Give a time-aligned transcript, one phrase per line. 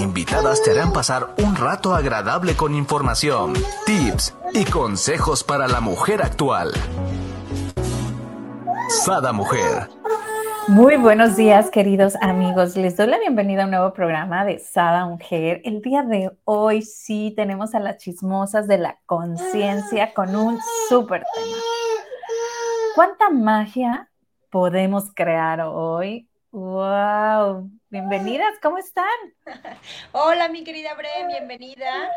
[0.00, 3.54] invitadas te harán pasar un rato agradable con información,
[3.86, 6.72] tips y consejos para la mujer actual.
[8.88, 9.88] Sada Mujer.
[10.68, 12.76] Muy buenos días, queridos amigos.
[12.76, 15.60] Les doy la bienvenida a un nuevo programa de Sada Mujer.
[15.64, 21.24] El día de hoy sí tenemos a las chismosas de la conciencia con un súper
[21.34, 21.56] tema.
[22.94, 24.08] ¿Cuánta magia
[24.50, 26.28] podemos crear hoy?
[26.52, 27.70] ¡Wow!
[27.88, 29.06] Bienvenidas, ¿cómo están?
[30.12, 32.10] Hola, mi querida Bre, bienvenida.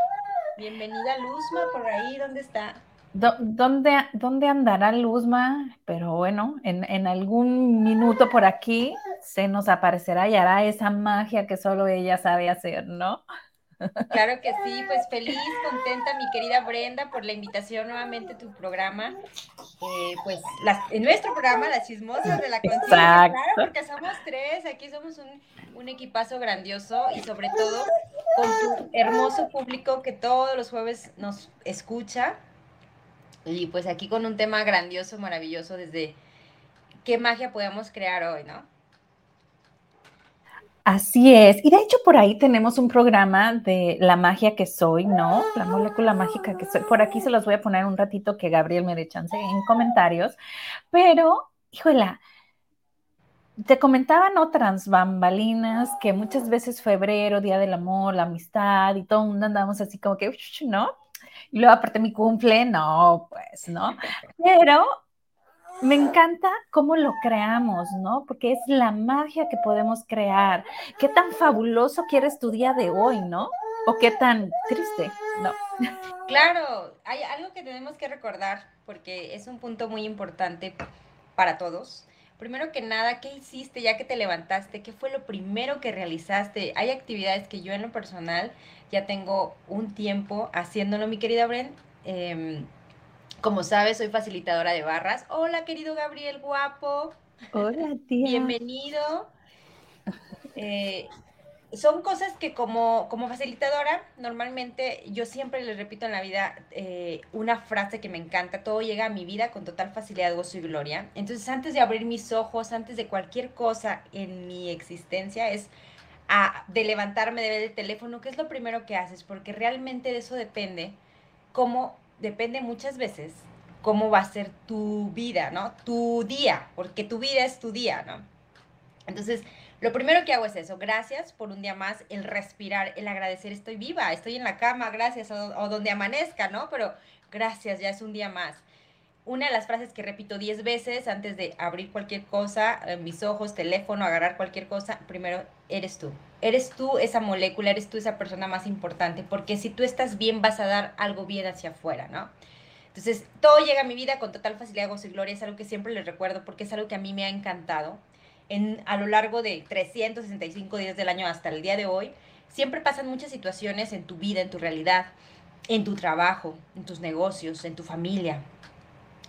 [0.58, 2.74] Bienvenida Luzma por ahí, ¿dónde está?
[3.14, 5.78] ¿Dónde, dónde andará Luzma?
[5.86, 11.48] Pero bueno, en, en, algún minuto por aquí se nos aparecerá y hará esa magia
[11.48, 13.24] que solo ella sabe hacer, ¿no?
[14.10, 15.38] Claro que sí, pues feliz,
[15.70, 19.14] contenta mi querida Brenda por la invitación nuevamente a tu programa.
[19.82, 20.40] Eh, pues
[20.92, 25.42] en nuestro programa, Las Chismosas de la Conciencia, claro, porque somos tres, aquí somos un,
[25.76, 27.86] un equipazo grandioso y sobre todo
[28.38, 32.36] con tu hermoso público que todos los jueves nos escucha.
[33.46, 36.16] Y pues aquí con un tema grandioso, maravilloso, desde
[37.04, 38.66] qué magia podemos crear hoy, ¿no?
[40.86, 41.58] Así es.
[41.66, 45.44] Y de hecho por ahí tenemos un programa de la magia que soy, ¿no?
[45.56, 46.82] La molécula mágica que soy.
[46.82, 49.66] Por aquí se los voy a poner un ratito que Gabriel me dé chance en
[49.66, 50.38] comentarios.
[50.92, 52.20] Pero, híjola,
[53.66, 59.24] te comentaban otras bambalinas que muchas veces febrero, Día del Amor, la amistad y todo
[59.24, 60.92] el mundo andamos así como que, ¿no?
[61.52, 63.98] Y luego aparte mi cumple, no, pues, ¿no?
[64.38, 64.86] Pero
[65.82, 68.26] me encanta cómo lo creamos, ¿no?
[68.28, 70.64] Porque es la magia que podemos crear.
[71.00, 73.50] ¿Qué tan fabuloso quieres tu día de hoy, no?
[73.88, 75.12] ¿O qué tan triste?
[75.42, 75.52] No.
[76.28, 80.74] Claro, hay algo que tenemos que recordar porque es un punto muy importante
[81.36, 82.08] para todos.
[82.40, 84.82] Primero que nada, ¿qué hiciste ya que te levantaste?
[84.82, 86.74] ¿Qué fue lo primero que realizaste?
[86.76, 88.52] Hay actividades que yo en lo personal
[88.92, 91.74] ya tengo un tiempo haciéndolo, mi querida Bren.
[92.04, 92.66] Em,
[93.42, 95.26] como sabes, soy facilitadora de barras.
[95.30, 97.14] Hola, querido Gabriel Guapo.
[97.52, 98.28] Hola, tía.
[98.28, 99.30] Bienvenido.
[100.56, 101.10] Eh,
[101.74, 107.22] son cosas que como, como facilitadora, normalmente yo siempre les repito en la vida eh,
[107.34, 110.62] una frase que me encanta, todo llega a mi vida con total facilidad, gozo y
[110.62, 111.10] gloria.
[111.16, 115.70] Entonces, antes de abrir mis ojos, antes de cualquier cosa en mi existencia, es
[116.28, 119.24] a, de levantarme, de ver el teléfono, ¿qué es lo primero que haces?
[119.24, 120.94] Porque realmente de eso depende
[121.52, 123.34] cómo depende muchas veces
[123.82, 125.74] cómo va a ser tu vida, ¿no?
[125.84, 128.24] Tu día, porque tu vida es tu día, ¿no?
[129.08, 129.44] Entonces,
[129.82, 133.52] lo primero que hago es eso, gracias por un día más, el respirar, el agradecer,
[133.52, 136.70] estoy viva, estoy en la cama, gracias, o, donde amanezca, ¿no?
[136.70, 136.96] Pero
[137.32, 138.56] gracias, ya es un día más.
[139.26, 143.24] Una de las frases que repito diez veces antes de abrir cualquier cosa, eh, mis
[143.24, 146.12] ojos, teléfono, agarrar cualquier cosa, primero, eres tú.
[146.42, 150.44] Eres tú esa molécula, eres tú esa persona más importante, porque si tú estás bien
[150.44, 152.30] vas a dar algo bien hacia afuera, ¿no?
[152.90, 155.66] Entonces, todo llega a mi vida con total facilidad, gozo y gloria, es algo que
[155.66, 157.98] siempre les recuerdo porque es algo que a mí me ha encantado.
[158.48, 162.12] En, a lo largo de 365 días del año hasta el día de hoy,
[162.48, 165.08] siempre pasan muchas situaciones en tu vida, en tu realidad,
[165.68, 168.44] en tu trabajo, en tus negocios, en tu familia.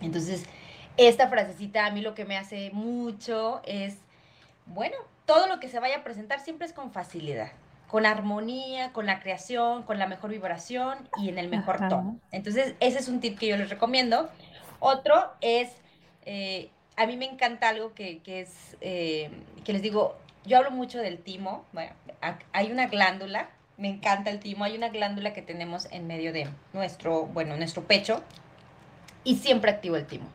[0.00, 0.44] Entonces,
[0.96, 3.98] esta frasecita a mí lo que me hace mucho es,
[4.66, 4.96] bueno,
[5.26, 7.52] todo lo que se vaya a presentar siempre es con facilidad,
[7.88, 12.18] con armonía, con la creación, con la mejor vibración y en el mejor tono.
[12.32, 14.30] Entonces, ese es un tip que yo les recomiendo.
[14.80, 15.70] Otro es,
[16.24, 19.30] eh, a mí me encanta algo que, es, eh,
[19.64, 21.64] que les digo, yo hablo mucho del timo.
[21.72, 21.92] Bueno,
[22.52, 26.48] hay una glándula, me encanta el timo, hay una glándula que tenemos en medio de
[26.72, 28.22] nuestro, bueno, nuestro pecho
[29.26, 30.26] y siempre activo el timo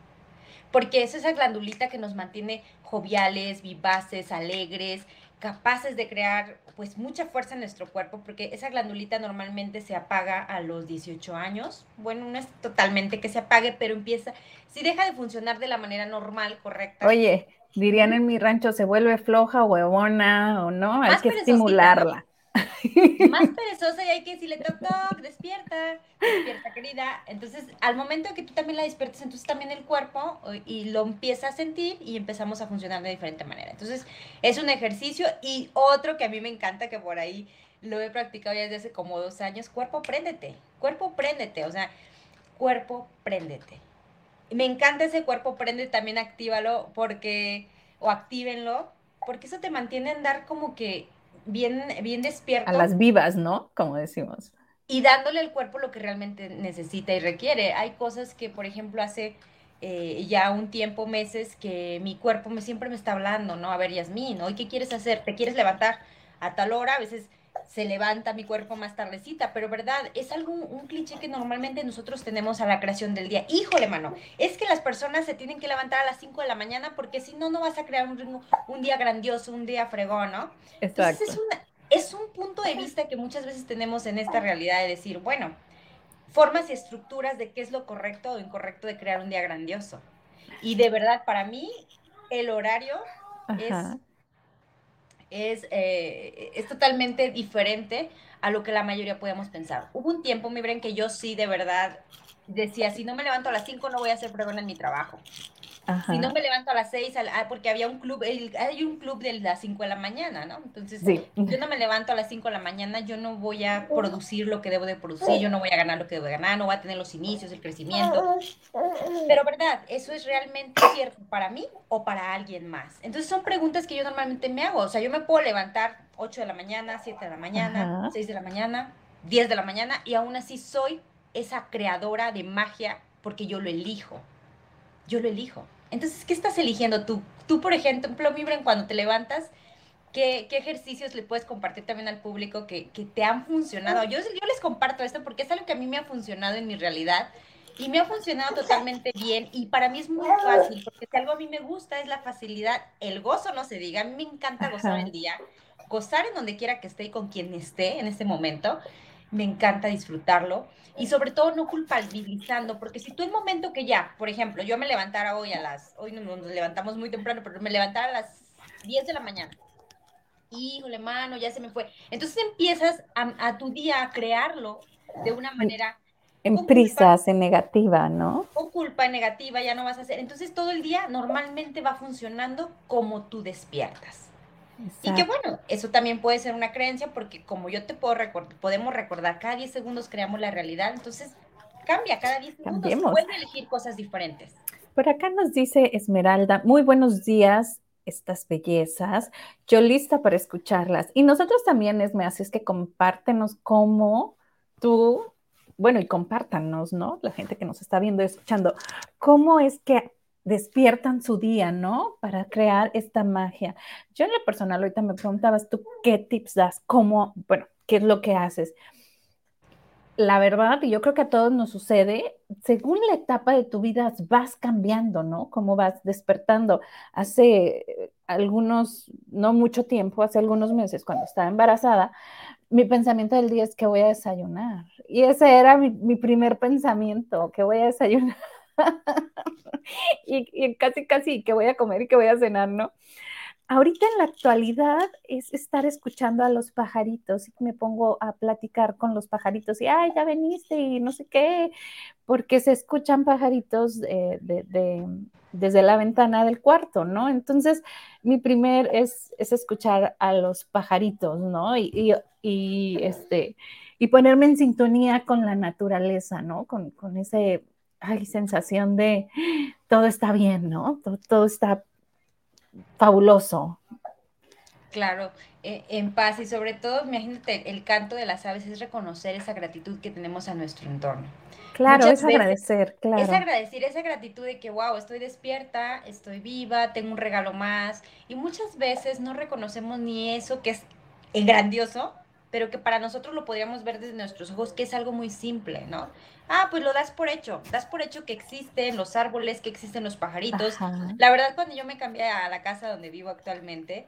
[0.72, 5.06] porque es esa glandulita que nos mantiene joviales, vivaces, alegres,
[5.38, 10.42] capaces de crear pues mucha fuerza en nuestro cuerpo, porque esa glandulita normalmente se apaga
[10.42, 11.84] a los 18 años.
[11.98, 14.32] Bueno, no es totalmente que se apague, pero empieza,
[14.70, 17.06] si deja de funcionar de la manera normal, correcta.
[17.06, 22.24] Oye, dirían en mi rancho, se vuelve floja, huevona o no, hay que estimularla.
[23.30, 27.22] Más perezosa y hay que decirle toc toc, despierta, despierta querida.
[27.26, 31.48] Entonces, al momento que tú también la despiertes, entonces también el cuerpo y lo empieza
[31.48, 33.70] a sentir y empezamos a funcionar de diferente manera.
[33.70, 34.06] Entonces,
[34.42, 37.48] es un ejercicio y otro que a mí me encanta que por ahí
[37.80, 41.90] lo he practicado ya desde hace como dos años, cuerpo préndete, cuerpo préndete, o sea,
[42.58, 43.78] cuerpo préndete.
[44.50, 47.66] Me encanta ese cuerpo préndete, también actívalo porque,
[47.98, 48.90] o actívenlo,
[49.24, 51.08] porque eso te mantiene a andar como que
[51.46, 52.70] bien, bien despierto.
[52.70, 53.70] A las vivas, ¿no?
[53.74, 54.52] Como decimos.
[54.86, 57.72] Y dándole al cuerpo lo que realmente necesita y requiere.
[57.72, 59.36] Hay cosas que, por ejemplo, hace
[59.80, 63.72] eh, ya un tiempo, meses, que mi cuerpo me, siempre me está hablando, ¿no?
[63.72, 65.24] A ver, Yasmín, ¿hoy qué quieres hacer?
[65.24, 65.98] ¿Te quieres levantar
[66.40, 66.94] a tal hora?
[66.94, 67.28] A veces
[67.72, 72.22] se levanta mi cuerpo más tardecita, pero verdad, es algo, un cliché que normalmente nosotros
[72.22, 73.46] tenemos a la creación del día.
[73.48, 76.54] Híjole, mano, es que las personas se tienen que levantar a las 5 de la
[76.54, 80.32] mañana porque si no, no vas a crear un, un día grandioso, un día fregón,
[80.32, 80.50] ¿no?
[80.82, 81.22] Exacto.
[81.24, 84.82] Entonces es, una, es un punto de vista que muchas veces tenemos en esta realidad
[84.82, 85.56] de decir, bueno,
[86.30, 89.98] formas y estructuras de qué es lo correcto o incorrecto de crear un día grandioso.
[90.60, 91.72] Y de verdad, para mí,
[92.28, 92.96] el horario
[93.58, 93.74] es
[95.32, 99.88] es, eh, es totalmente diferente a lo que la mayoría podemos pensar.
[99.92, 102.00] Hubo un tiempo, mi Bren, que yo sí de verdad
[102.54, 104.74] decía, si no me levanto a las 5 no voy a hacer pregón en mi
[104.74, 105.18] trabajo.
[106.06, 109.20] Si no me levanto a las 6, ah, porque había un club, hay un club
[109.20, 110.58] de las 5 de la mañana, ¿no?
[110.58, 113.64] Entonces, si yo no me levanto a las 5 de la mañana, yo no voy
[113.64, 116.26] a producir lo que debo de producir, yo no voy a ganar lo que debo
[116.26, 118.36] de ganar, no voy a tener los inicios, el crecimiento.
[119.26, 119.80] Pero, ¿verdad?
[119.88, 122.98] ¿Eso es realmente cierto para mí o para alguien más?
[123.02, 124.78] Entonces, son preguntas que yo normalmente me hago.
[124.80, 128.28] O sea, yo me puedo levantar 8 de la mañana, 7 de la mañana, 6
[128.28, 128.92] de la mañana,
[129.24, 131.00] 10 de la mañana, y aún así soy
[131.34, 134.20] esa creadora de magia porque yo lo elijo
[135.06, 135.66] yo lo elijo.
[135.90, 137.22] Entonces, ¿qué estás eligiendo tú?
[137.46, 139.50] Tú, por ejemplo, Mibren, cuando te levantas,
[140.12, 144.04] ¿qué, ¿qué, ejercicios le puedes compartir también al público que, que te han funcionado?
[144.04, 146.66] Yo, yo les comparto esto porque es algo que a mí me ha funcionado en
[146.66, 147.28] mi realidad
[147.78, 151.32] y me ha funcionado totalmente bien y para mí es muy fácil porque si algo
[151.32, 154.22] a mí me gusta es la facilidad, el gozo no se diga, a mí me
[154.22, 155.38] encanta gozar el día,
[155.88, 158.78] gozar en donde quiera que esté y con quien esté en este momento
[159.32, 164.14] me encanta disfrutarlo y sobre todo no culpabilizando, porque si tú el momento que ya,
[164.18, 167.70] por ejemplo, yo me levantara hoy a las, hoy nos levantamos muy temprano, pero me
[167.70, 168.42] levantara a las
[168.84, 169.50] 10 de la mañana,
[170.50, 171.90] híjole, mano, ya se me fue.
[172.10, 174.80] Entonces empiezas a, tu día a crearlo
[175.24, 175.98] de una manera...
[176.44, 178.46] En prisas, en negativa, ¿no?
[178.54, 180.18] O culpa en negativa, ya no vas a hacer.
[180.18, 184.31] Entonces todo el día normalmente va funcionando como tú despiertas.
[185.02, 188.56] Y que bueno, eso también puede ser una creencia porque como yo te puedo recordar,
[188.56, 191.32] podemos recordar, cada 10 segundos creamos la realidad, entonces
[191.86, 194.54] cambia, cada 10 segundos puedes elegir cosas diferentes.
[194.94, 199.30] Por acá nos dice Esmeralda, muy buenos días, estas bellezas,
[199.66, 201.10] yo lista para escucharlas.
[201.14, 204.36] Y nosotros también, Esme, así es que compártenos cómo
[204.80, 205.24] tú,
[205.76, 207.20] bueno, y compártanos, ¿no?
[207.22, 208.74] La gente que nos está viendo y escuchando,
[209.18, 210.12] cómo es que
[210.44, 212.16] despiertan su día, ¿no?
[212.20, 213.74] Para crear esta magia.
[214.14, 218.02] Yo en lo personal, ahorita me preguntabas tú qué tips das, cómo, bueno, qué es
[218.02, 218.74] lo que haces.
[220.16, 223.80] La verdad, y yo creo que a todos nos sucede, según la etapa de tu
[223.80, 225.48] vida vas cambiando, ¿no?
[225.48, 226.82] Cómo vas despertando.
[227.14, 232.12] Hace eh, algunos, no mucho tiempo, hace algunos meses, cuando estaba embarazada,
[232.68, 234.84] mi pensamiento del día es que voy a desayunar.
[235.08, 238.36] Y ese era mi, mi primer pensamiento, que voy a desayunar.
[240.26, 242.92] y, casi, casi que voy a comer y que voy a cenar, ¿no?
[243.68, 248.96] Ahorita en la actualidad es estar escuchando a los pajaritos y me pongo a platicar
[248.96, 251.70] con los pajaritos y, ay, ya veniste y no sé qué,
[252.26, 254.38] porque se escuchan pajaritos de,
[255.52, 257.28] desde la ventana del cuarto, ¿no?
[257.28, 257.82] Entonces,
[258.22, 261.76] mi primer es, es escuchar a los pajaritos, ¿no?
[261.76, 263.56] Y, y, este,
[263.98, 266.64] y ponerme en sintonía con la naturaleza, ¿no?
[266.66, 267.64] Con, con ese
[268.02, 269.28] hay sensación de
[269.88, 271.00] todo está bien, ¿no?
[271.28, 271.84] Todo, está
[272.98, 273.78] fabuloso.
[274.90, 275.30] Claro,
[275.62, 279.52] e, en paz y sobre todo, imagínate, el canto de las aves es reconocer esa
[279.54, 281.26] gratitud que tenemos a nuestro entorno.
[281.74, 283.22] Claro, es agradecer, claro.
[283.22, 288.02] Es agradecer esa gratitud de que, wow, estoy despierta, estoy viva, tengo un regalo más.
[288.28, 290.82] Y muchas veces no reconocemos ni eso que es
[291.32, 292.14] grandioso,
[292.52, 295.86] pero que para nosotros lo podríamos ver desde nuestros ojos, que es algo muy simple,
[295.88, 296.10] ¿no?
[296.48, 300.04] Ah, pues lo das por hecho, das por hecho que existen los árboles, que existen
[300.04, 300.76] los pajaritos.
[301.16, 304.06] La verdad, cuando yo me cambié a la casa donde vivo actualmente,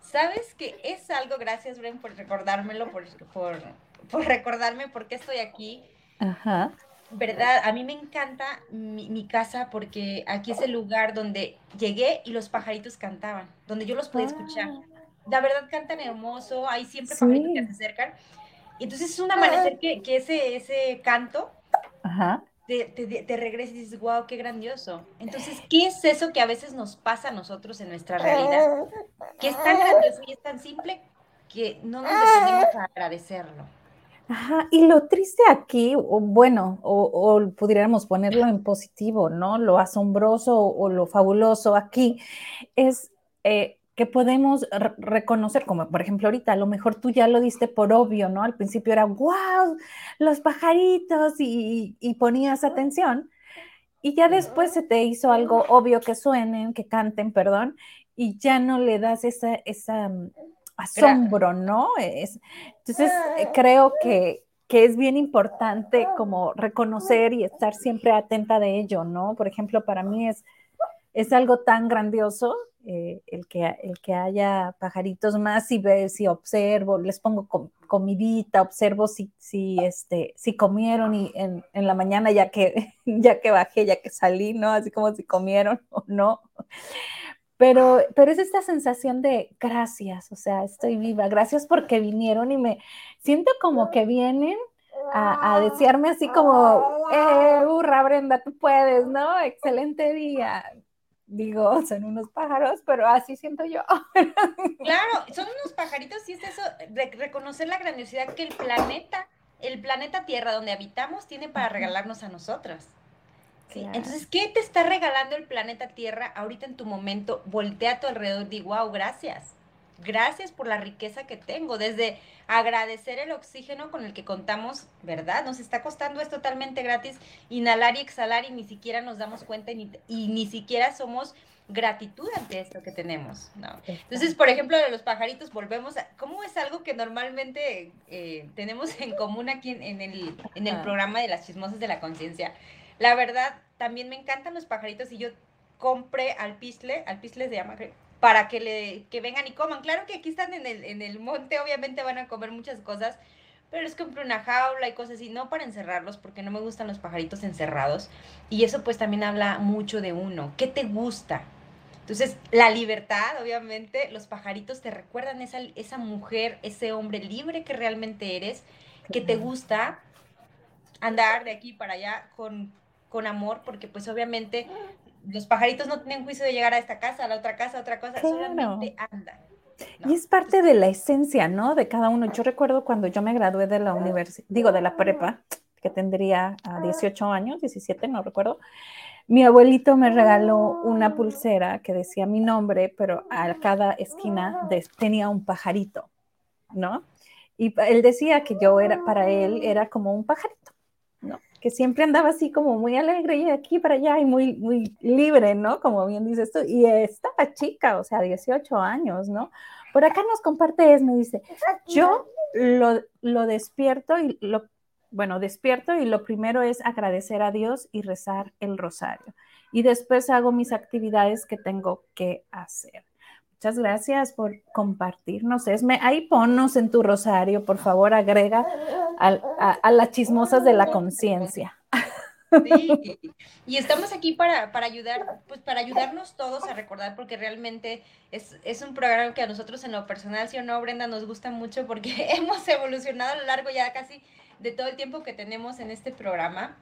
[0.00, 1.36] ¿sabes que es algo?
[1.36, 3.60] Gracias, Bren, por recordármelo, por, por,
[4.08, 5.82] por recordarme por qué estoy aquí.
[6.20, 6.70] Ajá.
[7.10, 7.62] ¿Verdad?
[7.64, 12.30] A mí me encanta mi, mi, casa porque aquí es el lugar donde llegué y
[12.30, 14.68] los pajaritos cantaban, donde yo los podía escuchar.
[14.68, 14.89] Ah
[15.30, 18.14] la verdad cantan hermoso, hay siempre pajaritos que se acercan.
[18.78, 21.50] Entonces es un amanecer que, que ese, ese canto
[22.66, 25.04] Te, te, regresa y dices, wow, qué grandioso.
[25.18, 28.84] Entonces, ¿qué es eso que a veces nos pasa a nosotros en nuestra realidad?
[29.40, 31.00] Que es tan grandioso y es tan simple
[31.48, 33.64] que no nos detenemos a agradecerlo.
[34.28, 39.58] Ajá, y lo triste aquí, o bueno, o, o, pudiéramos ponerlo en positivo, ¿no?
[39.58, 42.22] Lo asombroso o, lo fabuloso aquí
[42.76, 43.10] es
[43.42, 44.66] eh, que podemos
[44.96, 48.42] reconocer, como por ejemplo ahorita, a lo mejor tú ya lo diste por obvio, ¿no?
[48.42, 49.76] Al principio era, wow,
[50.18, 53.28] los pajaritos y, ponías atención.
[54.00, 57.76] Y ya después se te hizo algo obvio que suenen, que canten, perdón,
[58.16, 60.10] y ya no le das esa, esa,
[60.78, 61.90] asombro, ¿no?
[61.98, 62.40] Es,
[62.78, 68.78] entonces, eh, creo que, que es bien importante como reconocer y estar siempre atenta de
[68.78, 69.34] ello, ¿no?
[69.34, 70.42] Por ejemplo, para mí es,
[71.12, 72.56] es algo tan grandioso
[72.86, 77.46] eh, el, que, el que haya pajaritos más, si, ve, si observo, les pongo
[77.86, 83.40] comidita, observo si, si, este, si comieron y en, en, la mañana ya que, ya
[83.40, 84.70] que bajé, ya que salí, ¿no?
[84.70, 86.40] Así como si comieron o no.
[87.58, 92.56] Pero, pero es esta sensación de gracias, o sea, estoy viva, gracias porque vinieron y
[92.56, 92.78] me
[93.18, 94.56] siento como que vienen
[95.12, 96.82] a, a desearme así como,
[97.12, 99.38] eh, hurra Brenda, tú puedes, ¿no?
[99.40, 100.64] Excelente día,
[101.30, 103.82] digo, son unos pájaros, pero así siento yo.
[104.78, 106.62] claro, son unos pajaritos y es eso,
[107.16, 109.28] reconocer la grandiosidad que el planeta,
[109.60, 112.88] el planeta Tierra donde habitamos tiene para regalarnos a nosotras.
[113.72, 117.40] Entonces, ¿qué te está regalando el planeta Tierra ahorita en tu momento?
[117.46, 119.54] Voltea a tu alrededor y di, wow, gracias.
[120.04, 121.78] Gracias por la riqueza que tengo.
[121.78, 125.44] Desde agradecer el oxígeno con el que contamos, ¿verdad?
[125.44, 129.72] Nos está costando, es totalmente gratis inhalar y exhalar y ni siquiera nos damos cuenta
[129.72, 131.34] y ni, siquiera somos
[131.68, 133.68] gratitud ante esto que tenemos, ¿no?
[133.86, 139.00] Entonces, por ejemplo, de los pajaritos, volvemos a, ¿cómo es algo que normalmente eh, tenemos
[139.00, 142.54] en común aquí en, el, en el programa de las chismosas de la conciencia?
[142.98, 145.28] La verdad, también me encantan los pajaritos y yo
[145.78, 147.76] compré al pisle, al pisle se llama,
[148.20, 149.80] para que, le, que vengan y coman.
[149.80, 153.18] Claro que aquí están en el, en el monte, obviamente van a comer muchas cosas,
[153.70, 156.86] pero les compré una jaula y cosas así, no para encerrarlos, porque no me gustan
[156.86, 158.10] los pajaritos encerrados.
[158.50, 160.52] Y eso pues también habla mucho de uno.
[160.56, 161.42] ¿Qué te gusta?
[162.00, 167.72] Entonces, la libertad, obviamente, los pajaritos te recuerdan esa, esa mujer, ese hombre libre que
[167.72, 168.64] realmente eres,
[169.12, 170.00] que te gusta
[171.00, 172.72] andar de aquí para allá con,
[173.08, 174.66] con amor, porque pues obviamente
[175.28, 177.80] los pajaritos no tienen juicio de llegar a esta casa, a la otra casa, a
[177.82, 179.38] otra cosa, solamente andan.
[180.06, 181.74] Y es parte de la esencia, ¿no?
[181.74, 182.30] De cada uno.
[182.32, 185.40] Yo recuerdo cuando yo me gradué de la universidad, digo, de la prepa,
[185.80, 188.58] que tendría 18 años, 17, no recuerdo.
[189.26, 195.28] Mi abuelito me regaló una pulsera que decía mi nombre, pero a cada esquina tenía
[195.28, 196.10] un pajarito,
[196.72, 197.04] ¿no?
[197.56, 200.69] Y él decía que yo era, para él era como un pajarito.
[201.60, 205.54] Que siempre andaba así como muy alegre y aquí para allá y muy, muy libre,
[205.54, 205.80] ¿no?
[205.80, 206.60] Como bien dices tú.
[206.66, 209.50] Y estaba chica, o sea, 18 años, ¿no?
[209.92, 211.42] Por acá nos comparte me dice,
[211.86, 214.64] yo lo, lo despierto y lo,
[215.10, 219.34] bueno, despierto y lo primero es agradecer a Dios y rezar el rosario.
[219.72, 223.04] Y después hago mis actividades que tengo que hacer.
[223.62, 225.68] Muchas gracias por compartirnos.
[225.68, 228.64] Esme, ahí ponnos en tu rosario, por favor, agrega
[229.18, 231.76] a, las chismosas de la conciencia.
[232.64, 233.20] Sí,
[233.66, 238.02] y estamos aquí para, para, ayudar, pues para ayudarnos todos a recordar, porque realmente
[238.32, 241.26] es, es, un programa que a nosotros en lo personal, si o no, Brenda, nos
[241.26, 244.22] gusta mucho porque hemos evolucionado a lo largo ya casi
[244.58, 246.78] de todo el tiempo que tenemos en este programa.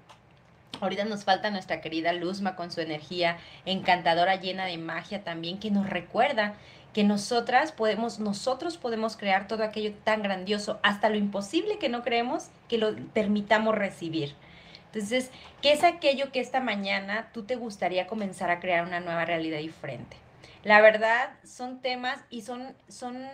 [0.80, 5.70] Ahorita nos falta nuestra querida Luzma con su energía encantadora, llena de magia también, que
[5.70, 6.54] nos recuerda
[6.92, 12.02] que nosotras podemos, nosotros podemos crear todo aquello tan grandioso, hasta lo imposible que no
[12.02, 14.34] creemos, que lo permitamos recibir.
[14.86, 19.24] Entonces, ¿qué es aquello que esta mañana tú te gustaría comenzar a crear una nueva
[19.24, 20.16] realidad diferente?
[20.68, 23.26] La verdad, son temas y son, son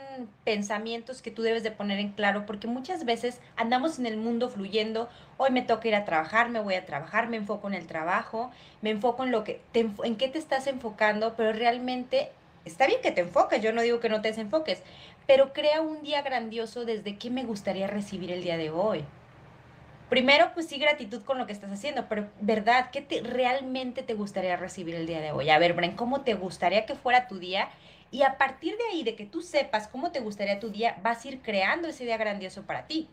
[0.44, 4.50] pensamientos que tú debes de poner en claro porque muchas veces andamos en el mundo
[4.50, 7.88] fluyendo, hoy me toca ir a trabajar, me voy a trabajar, me enfoco en el
[7.88, 12.30] trabajo, me enfoco en lo que te, en qué te estás enfocando, pero realmente
[12.64, 14.84] está bien que te enfoques, yo no digo que no te desenfoques,
[15.26, 19.04] pero crea un día grandioso desde qué me gustaría recibir el día de hoy
[20.08, 22.90] primero, pues sí, gratitud con lo que estás haciendo, pero ¿verdad?
[22.90, 25.50] ¿Qué te, realmente te gustaría recibir el día de hoy?
[25.50, 27.70] A ver, Bren, ¿cómo te gustaría que fuera tu día?
[28.10, 31.24] Y a partir de ahí, de que tú sepas cómo te gustaría tu día, vas
[31.24, 33.08] a ir creando ese día grandioso para ti.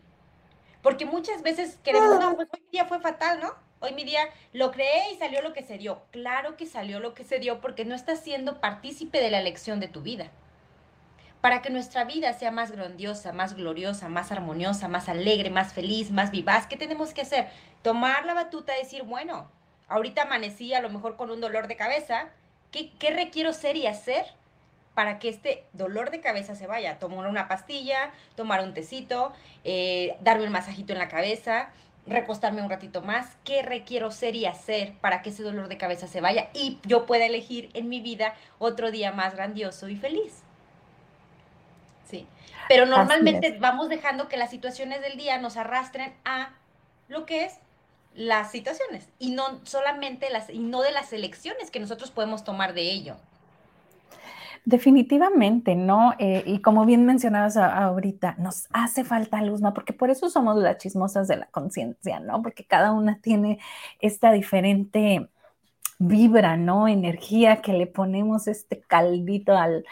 [0.80, 3.54] Porque muchas veces queremos, no, pues hoy mi día fue fatal, ¿no?
[3.80, 6.02] Hoy mi día lo creé y salió lo que se dio.
[6.10, 9.80] Claro que salió lo que se dio porque no estás siendo partícipe de la elección
[9.80, 10.30] de tu vida
[11.42, 16.12] para que nuestra vida sea más grandiosa, más gloriosa, más armoniosa, más alegre, más feliz,
[16.12, 17.48] más vivaz, ¿qué tenemos que hacer?
[17.82, 19.50] Tomar la batuta y decir, bueno,
[19.88, 22.28] ahorita amanecí a lo mejor con un dolor de cabeza,
[22.70, 24.24] ¿qué, requiero ser y hacer
[24.94, 27.00] para que este dolor de cabeza se vaya?
[27.00, 29.32] Tomar una pastilla, tomar un tecito,
[29.64, 31.70] eh, darme un masajito en la cabeza,
[32.06, 36.06] recostarme un ratito más, qué requiero ser y hacer para que ese dolor de cabeza
[36.06, 40.41] se vaya y yo pueda elegir en mi vida otro día más grandioso y feliz.
[42.74, 46.50] Pero normalmente vamos dejando que las situaciones del día nos arrastren a
[47.08, 47.58] lo que es
[48.14, 52.74] las situaciones y no solamente las y no de las elecciones que nosotros podemos tomar
[52.74, 53.16] de ello.
[54.64, 56.14] Definitivamente, ¿no?
[56.18, 59.74] Eh, y como bien mencionabas ahorita, nos hace falta luz, ¿no?
[59.74, 62.42] Porque por eso somos las chismosas de la conciencia, ¿no?
[62.42, 63.58] Porque cada una tiene
[63.98, 65.28] esta diferente
[65.98, 66.86] vibra, ¿no?
[66.86, 69.84] Energía que le ponemos este caldito al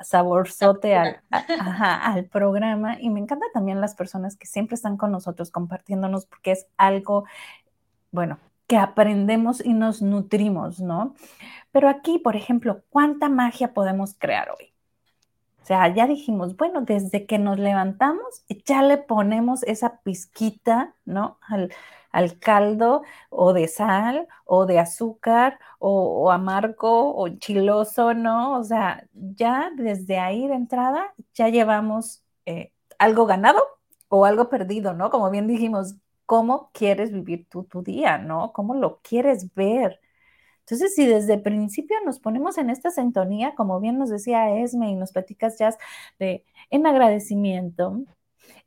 [0.00, 3.00] saborzote al, al programa.
[3.00, 7.24] Y me encanta también las personas que siempre están con nosotros compartiéndonos porque es algo,
[8.10, 11.14] bueno, que aprendemos y nos nutrimos, ¿no?
[11.72, 14.72] Pero aquí, por ejemplo, ¿cuánta magia podemos crear hoy?
[15.62, 21.38] O sea, ya dijimos, bueno, desde que nos levantamos, ya le ponemos esa pizquita, ¿no?
[21.42, 21.70] Al,
[22.12, 28.58] al caldo o de sal o de azúcar o, amargo o chiloso, ¿no?
[28.58, 33.62] O sea, ya desde ahí de entrada ya llevamos eh, algo ganado
[34.08, 35.10] o algo perdido, ¿no?
[35.10, 38.52] Como bien dijimos, ¿cómo quieres vivir tu día, ¿no?
[38.52, 40.00] ¿Cómo lo quieres ver?
[40.62, 44.90] Entonces, si desde el principio nos ponemos en esta sintonía, como bien nos decía Esme
[44.90, 45.76] y nos platicas ya
[46.18, 48.04] de en agradecimiento,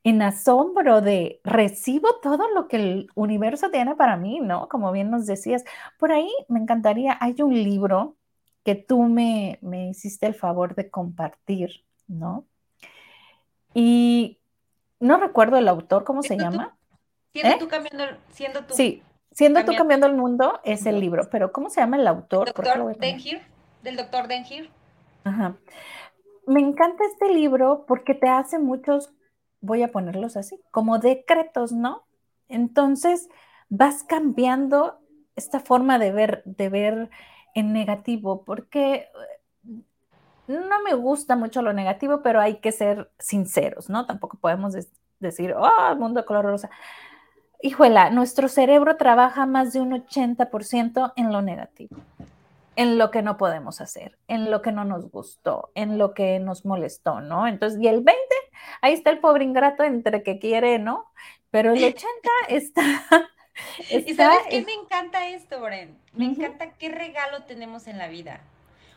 [0.04, 4.68] en asombro de recibo todo lo que el universo tiene para mí, ¿no?
[4.68, 5.64] Como bien nos decías.
[5.98, 8.16] Por ahí me encantaría, hay un libro
[8.64, 12.44] que tú me, me hiciste el favor de compartir, ¿no?
[13.74, 14.38] Y
[15.00, 16.76] no recuerdo el autor, ¿cómo se llama?
[17.32, 17.58] Siendo ¿Eh?
[17.58, 18.74] tú cambiando, siendo tú.
[18.74, 19.02] Sí,
[19.32, 22.46] siendo tú cambiando el mundo es el libro, pero ¿cómo se llama el autor?
[22.46, 23.42] Doctor Denhir,
[23.82, 24.70] del doctor Denhir.
[25.24, 25.56] Ajá.
[26.46, 29.12] Me encanta este libro porque te hace muchos
[29.66, 32.04] voy a ponerlos así, como decretos, ¿no?
[32.48, 33.28] Entonces
[33.68, 34.98] vas cambiando
[35.34, 37.10] esta forma de ver, de ver
[37.54, 39.08] en negativo, porque
[39.66, 39.82] eh,
[40.48, 44.06] no me gusta mucho lo negativo, pero hay que ser sinceros, ¿no?
[44.06, 44.74] Tampoco podemos
[45.20, 46.70] decir, oh, mundo de color rosa.
[47.60, 51.96] Híjola, nuestro cerebro trabaja más de un 80% en lo negativo
[52.76, 56.38] en lo que no podemos hacer, en lo que no nos gustó, en lo que
[56.38, 57.46] nos molestó, ¿no?
[57.48, 58.14] Entonces, y el 20,
[58.82, 61.06] ahí está el pobre ingrato entre que quiere, ¿no?
[61.50, 62.06] Pero el 80
[62.48, 62.82] está...
[63.90, 65.98] ¿Y sabes qué me encanta esto, Bren?
[66.12, 68.42] Me encanta qué regalo tenemos en la vida.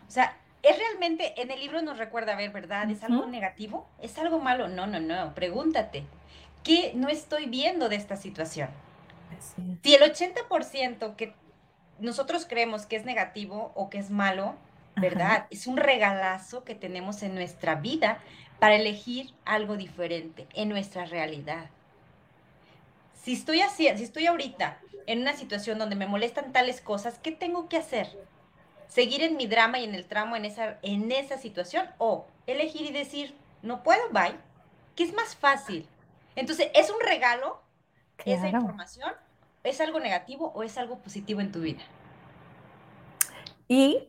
[0.05, 2.89] O sea, es realmente, en el libro nos recuerda, a ver, ¿verdad?
[2.89, 3.87] ¿Es algo negativo?
[4.01, 4.67] ¿Es algo malo?
[4.67, 5.33] No, no, no.
[5.33, 6.03] Pregúntate,
[6.63, 8.69] ¿qué no estoy viendo de esta situación?
[9.81, 11.33] Si el 80% que
[11.99, 14.55] nosotros creemos que es negativo o que es malo,
[14.95, 15.47] ¿verdad?
[15.49, 18.19] Es un regalazo que tenemos en nuestra vida
[18.59, 21.69] para elegir algo diferente en nuestra realidad.
[23.21, 27.31] Si estoy así, si estoy ahorita en una situación donde me molestan tales cosas, ¿qué
[27.31, 28.07] tengo que hacer?
[28.87, 31.87] ¿Seguir en mi drama y en el tramo en esa, en esa situación?
[31.97, 34.35] ¿O elegir y decir, no puedo, bye?
[34.95, 35.87] ¿Qué es más fácil?
[36.35, 37.61] Entonces, ¿es un regalo
[38.25, 39.13] esa información
[39.63, 41.81] ¿Es algo negativo o es algo positivo en tu vida?
[43.67, 44.07] ¿Y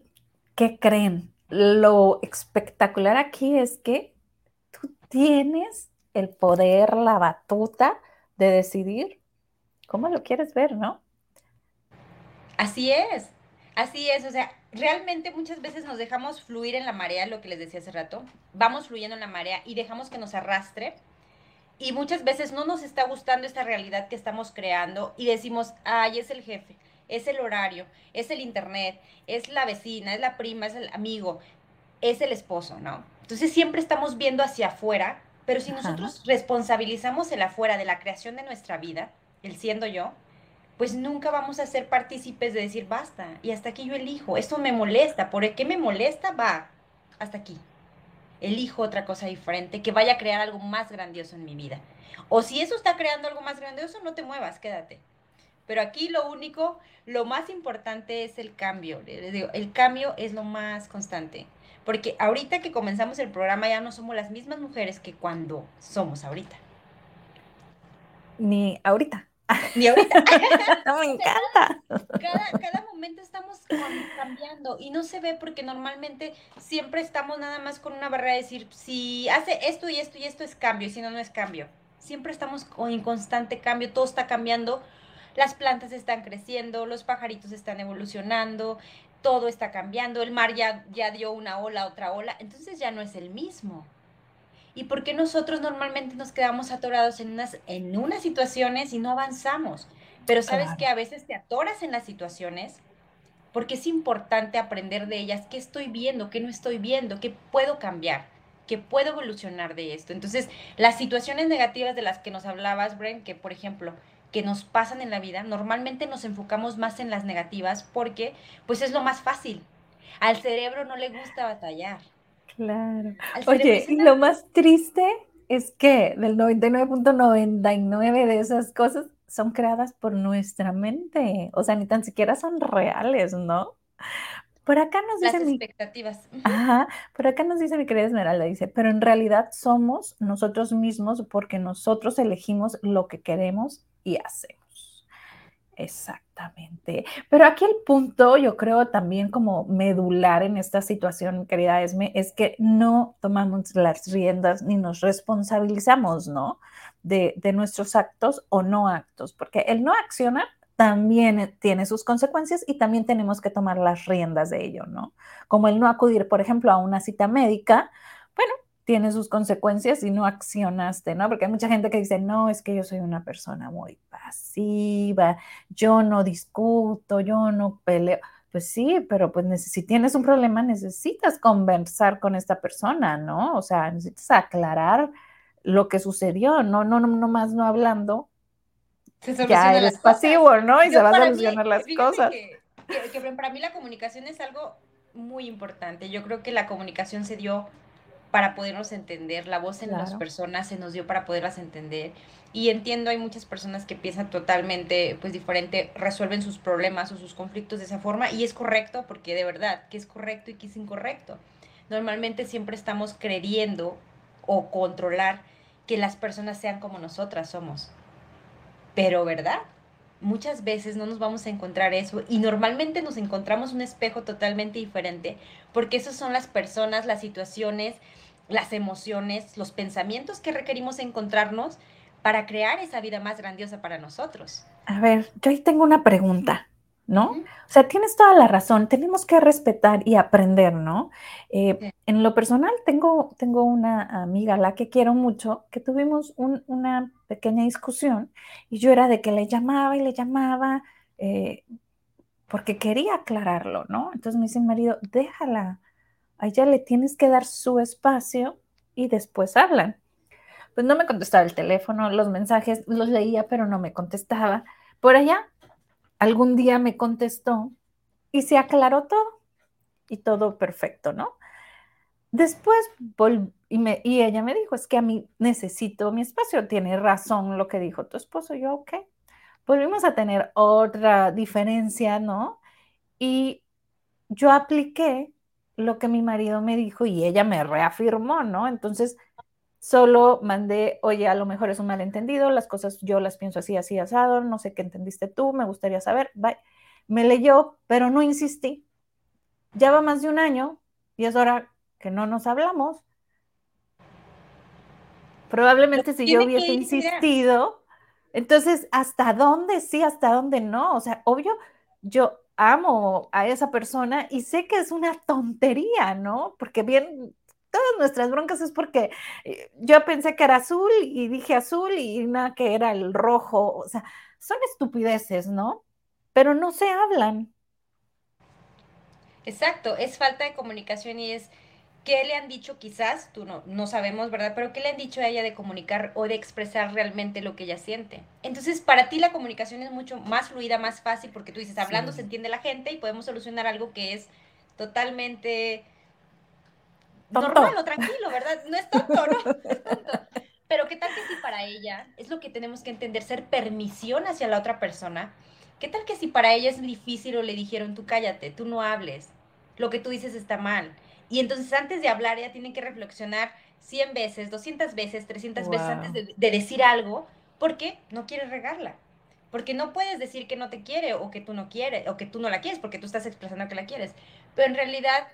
[0.54, 1.32] qué creen?
[1.48, 4.14] Lo espectacular aquí es que
[4.70, 8.00] tú tienes el poder, la batuta
[8.36, 9.20] de decidir
[9.86, 11.00] cómo lo quieres ver, ¿no?
[12.56, 13.28] Así es,
[13.74, 17.48] así es, o sea, realmente muchas veces nos dejamos fluir en la marea, lo que
[17.48, 20.94] les decía hace rato, vamos fluyendo en la marea y dejamos que nos arrastre
[21.80, 26.18] y muchas veces no nos está gustando esta realidad que estamos creando y decimos, ay,
[26.18, 26.76] es el jefe,
[27.08, 31.40] es el horario, es el internet, es la vecina, es la prima, es el amigo,
[32.02, 33.02] es el esposo, ¿no?
[33.22, 38.36] Entonces siempre estamos viendo hacia afuera, pero si nosotros responsabilizamos el afuera de la creación
[38.36, 39.10] de nuestra vida,
[39.42, 40.12] el siendo yo,
[40.76, 44.58] pues nunca vamos a ser partícipes de decir, basta, y hasta aquí yo elijo, esto
[44.58, 46.32] me molesta, ¿por qué me molesta?
[46.32, 46.68] Va,
[47.18, 47.58] hasta aquí
[48.40, 51.80] elijo otra cosa diferente que vaya a crear algo más grandioso en mi vida.
[52.28, 55.00] O si eso está creando algo más grandioso, no te muevas, quédate.
[55.66, 59.02] Pero aquí lo único, lo más importante es el cambio.
[59.06, 61.46] el cambio es lo más constante.
[61.84, 66.24] Porque ahorita que comenzamos el programa ya no somos las mismas mujeres que cuando somos
[66.24, 66.56] ahorita.
[68.38, 69.29] Ni ahorita.
[69.74, 70.24] Ni ahorita.
[71.00, 71.82] me encanta.
[72.20, 73.60] Cada, momento estamos
[74.16, 78.42] cambiando y no se ve porque normalmente siempre estamos nada más con una barrera de
[78.42, 81.30] decir, si hace esto y esto y esto es cambio, y si no, no es
[81.30, 81.66] cambio.
[81.98, 84.82] Siempre estamos en constante cambio, todo está cambiando,
[85.34, 88.78] las plantas están creciendo, los pajaritos están evolucionando,
[89.22, 93.00] todo está cambiando, el mar ya, ya dio una ola, otra ola, entonces ya no
[93.00, 93.86] es el mismo
[94.74, 99.10] y por qué nosotros normalmente nos quedamos atorados en unas, en unas situaciones y no
[99.10, 99.88] avanzamos.
[100.26, 102.76] Pero sabes que a veces te atoras en las situaciones
[103.52, 107.78] porque es importante aprender de ellas qué estoy viendo, qué no estoy viendo, qué puedo
[107.78, 108.26] cambiar,
[108.66, 110.12] qué puedo evolucionar de esto.
[110.12, 113.94] Entonces, las situaciones negativas de las que nos hablabas, Bren, que por ejemplo,
[114.30, 118.34] que nos pasan en la vida, normalmente nos enfocamos más en las negativas porque
[118.66, 119.64] pues es lo más fácil.
[120.20, 121.98] Al cerebro no le gusta batallar.
[122.60, 123.14] Claro.
[123.46, 125.02] Oye, y lo más triste
[125.48, 131.86] es que del 99.99 de esas cosas son creadas por nuestra mente, o sea, ni
[131.86, 133.78] tan siquiera son reales, ¿no?
[134.64, 136.28] Por acá nos Las dice expectativas.
[136.44, 141.24] Ajá, por acá nos dice mi querida Esmeralda, dice, pero en realidad somos nosotros mismos
[141.30, 144.59] porque nosotros elegimos lo que queremos y hacemos.
[145.82, 147.06] Exactamente.
[147.30, 152.32] Pero aquí el punto, yo creo también como medular en esta situación, querida Esme, es
[152.32, 156.60] que no tomamos las riendas ni nos responsabilizamos, ¿no?
[157.02, 160.44] De, de nuestros actos o no actos, porque el no accionar
[160.76, 165.14] también tiene sus consecuencias y también tenemos que tomar las riendas de ello, ¿no?
[165.48, 167.90] Como el no acudir, por ejemplo, a una cita médica,
[168.90, 171.28] tiene sus consecuencias y no accionaste, ¿no?
[171.28, 175.38] Porque hay mucha gente que dice, no, es que yo soy una persona muy pasiva,
[175.68, 178.18] yo no discuto, yo no peleo.
[178.50, 183.54] Pues sí, pero pues si tienes un problema necesitas conversar con esta persona, ¿no?
[183.54, 185.12] O sea, necesitas aclarar
[185.62, 188.28] lo que sucedió, no, no, no, no más no hablando.
[189.48, 190.82] ya eres pasivo, ¿no?
[190.82, 192.32] Y se va a solucionar las cosas.
[192.32, 194.74] que para mí la comunicación es algo
[195.14, 196.10] muy importante.
[196.10, 197.68] Yo creo que la comunicación se dio
[198.30, 202.12] para podernos entender, la voz en las personas se nos dio para poderlas entender.
[202.52, 207.34] Y entiendo, hay muchas personas que piensan totalmente pues diferente, resuelven sus problemas o sus
[207.34, 210.66] conflictos de esa forma y es correcto porque de verdad, que es correcto y que
[210.66, 211.38] es incorrecto.
[211.88, 213.96] Normalmente siempre estamos creyendo
[214.46, 215.42] o controlar
[215.86, 217.90] que las personas sean como nosotras somos.
[218.94, 219.60] Pero ¿verdad?
[220.20, 224.78] Muchas veces no nos vamos a encontrar eso y normalmente nos encontramos un espejo totalmente
[224.78, 225.36] diferente
[225.72, 227.96] porque esas son las personas, las situaciones,
[228.48, 231.78] las emociones, los pensamientos que requerimos encontrarnos
[232.22, 234.66] para crear esa vida más grandiosa para nosotros.
[234.86, 236.68] A ver, yo ahí tengo una pregunta,
[237.10, 237.32] ¿no?
[237.32, 241.10] O sea, tienes toda la razón, tenemos que respetar y aprender, ¿no?
[241.50, 247.12] Eh, en lo personal, tengo, tengo una amiga, la que quiero mucho, que tuvimos una
[247.26, 248.32] pequeña discusión
[248.70, 250.84] y yo era de que le llamaba y le llamaba
[251.18, 251.64] eh,
[252.46, 254.12] porque quería aclararlo, ¿no?
[254.14, 255.80] Entonces me dice mi marido, déjala,
[256.38, 258.60] a ella le tienes que dar su espacio
[258.94, 259.96] y después hablan.
[260.74, 264.64] Pues no me contestaba el teléfono, los mensajes los leía, pero no me contestaba.
[265.00, 265.49] Por allá,
[266.20, 267.72] algún día me contestó
[268.32, 269.42] y se aclaró todo
[270.08, 271.34] y todo perfecto, ¿no?
[272.32, 272.76] Después
[273.68, 277.68] y, y ella me dijo, es que a mí necesito mi espacio, tiene razón lo
[277.68, 278.92] que dijo tu esposo, yo, ok.
[279.66, 282.60] Volvimos a tener otra diferencia, ¿no?
[283.18, 283.64] Y
[284.28, 285.32] yo apliqué
[285.76, 288.68] lo que mi marido me dijo y ella me reafirmó, ¿no?
[288.68, 289.16] Entonces,
[289.80, 293.76] solo mandé, oye, a lo mejor es un malentendido, las cosas yo las pienso así,
[293.76, 296.58] así, asado, no sé qué entendiste tú, me gustaría saber, bye.
[297.08, 298.86] Me leyó, pero no insistí.
[299.72, 300.78] Ya va más de un año
[301.16, 302.98] y es hora que no nos hablamos.
[305.48, 307.82] Probablemente si yo hubiese insistido,
[308.32, 310.94] entonces, ¿hasta dónde sí, hasta dónde no?
[310.94, 311.52] O sea, obvio,
[312.02, 316.54] yo amo a esa persona y sé que es una tontería, ¿no?
[316.58, 317.34] Porque bien,
[317.70, 319.10] todas nuestras broncas es porque
[319.44, 323.76] eh, yo pensé que era azul y dije azul y nada que era el rojo,
[323.76, 324.04] o sea,
[324.38, 325.84] son estupideces, ¿no?
[326.32, 327.52] Pero no se hablan.
[329.46, 331.50] Exacto, es falta de comunicación y es
[332.04, 333.30] ¿Qué le han dicho quizás?
[333.34, 334.52] Tú no, no sabemos, ¿verdad?
[334.54, 337.64] Pero ¿qué le han dicho a ella de comunicar o de expresar realmente lo que
[337.64, 338.22] ella siente?
[338.42, 342.12] Entonces, para ti la comunicación es mucho más fluida, más fácil, porque tú dices, hablando
[342.12, 344.28] se entiende la gente y podemos solucionar algo que es
[344.78, 345.84] totalmente
[347.30, 348.64] normal o tranquilo, ¿verdad?
[348.68, 349.38] No es tonto, ¿no?
[349.52, 350.26] Es tonto.
[350.68, 354.26] Pero ¿qué tal que si para ella es lo que tenemos que entender, ser permisión
[354.26, 355.32] hacia la otra persona?
[355.80, 358.82] ¿Qué tal que si para ella es difícil o le dijeron, tú cállate, tú no
[358.82, 359.30] hables,
[359.78, 360.94] lo que tú dices está mal?
[361.28, 365.86] Y entonces antes de hablar ella tiene que reflexionar 100 veces, 200 veces, 300 veces
[365.88, 367.26] antes de, decir algo,
[367.58, 368.94] porque no quiere regarla.
[369.50, 372.26] Porque no puedes decir que no te quiere o que tú no quieres o que
[372.26, 374.14] tú no la quieres porque tú estás expresando que la quieres.
[374.54, 375.26] Pero en realidad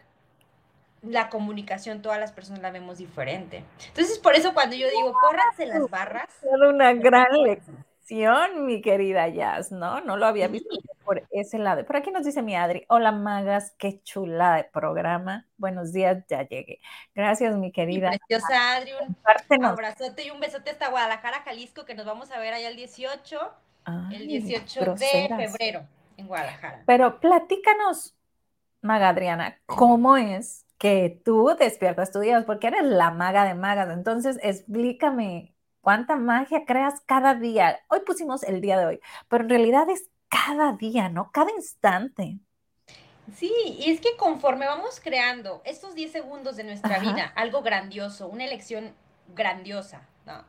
[1.06, 3.64] la comunicación todas las personas la vemos diferente.
[3.88, 6.28] Entonces por eso cuando yo digo, córranse las barras.
[6.42, 7.86] Una gran lección
[8.66, 10.00] mi querida Jazz, ¿no?
[10.00, 11.84] No lo había visto por ese lado.
[11.84, 15.46] Por aquí nos dice mi Adri, hola magas, qué chula de programa.
[15.56, 16.80] Buenos días, ya llegué.
[17.14, 18.10] Gracias, mi querida.
[18.10, 18.92] preciosa Adri,
[19.50, 22.76] un abrazote y un besote hasta Guadalajara, Jalisco, que nos vamos a ver allá el
[22.76, 23.52] 18,
[24.12, 25.82] el 18 de febrero
[26.16, 26.82] en Guadalajara.
[26.86, 28.14] Pero platícanos,
[28.82, 32.44] Maga Adriana, ¿cómo es que tú despiertas tu día?
[32.46, 33.90] Porque eres la maga de magas.
[33.90, 37.80] Entonces, explícame cuánta magia creas cada día.
[37.88, 41.30] Hoy pusimos el día de hoy, pero en realidad es cada día, ¿no?
[41.32, 42.40] Cada instante.
[43.34, 48.28] Sí, y es que conforme vamos creando estos 10 segundos de nuestra vida, algo grandioso,
[48.28, 48.94] una elección
[49.34, 50.44] grandiosa, ¿no?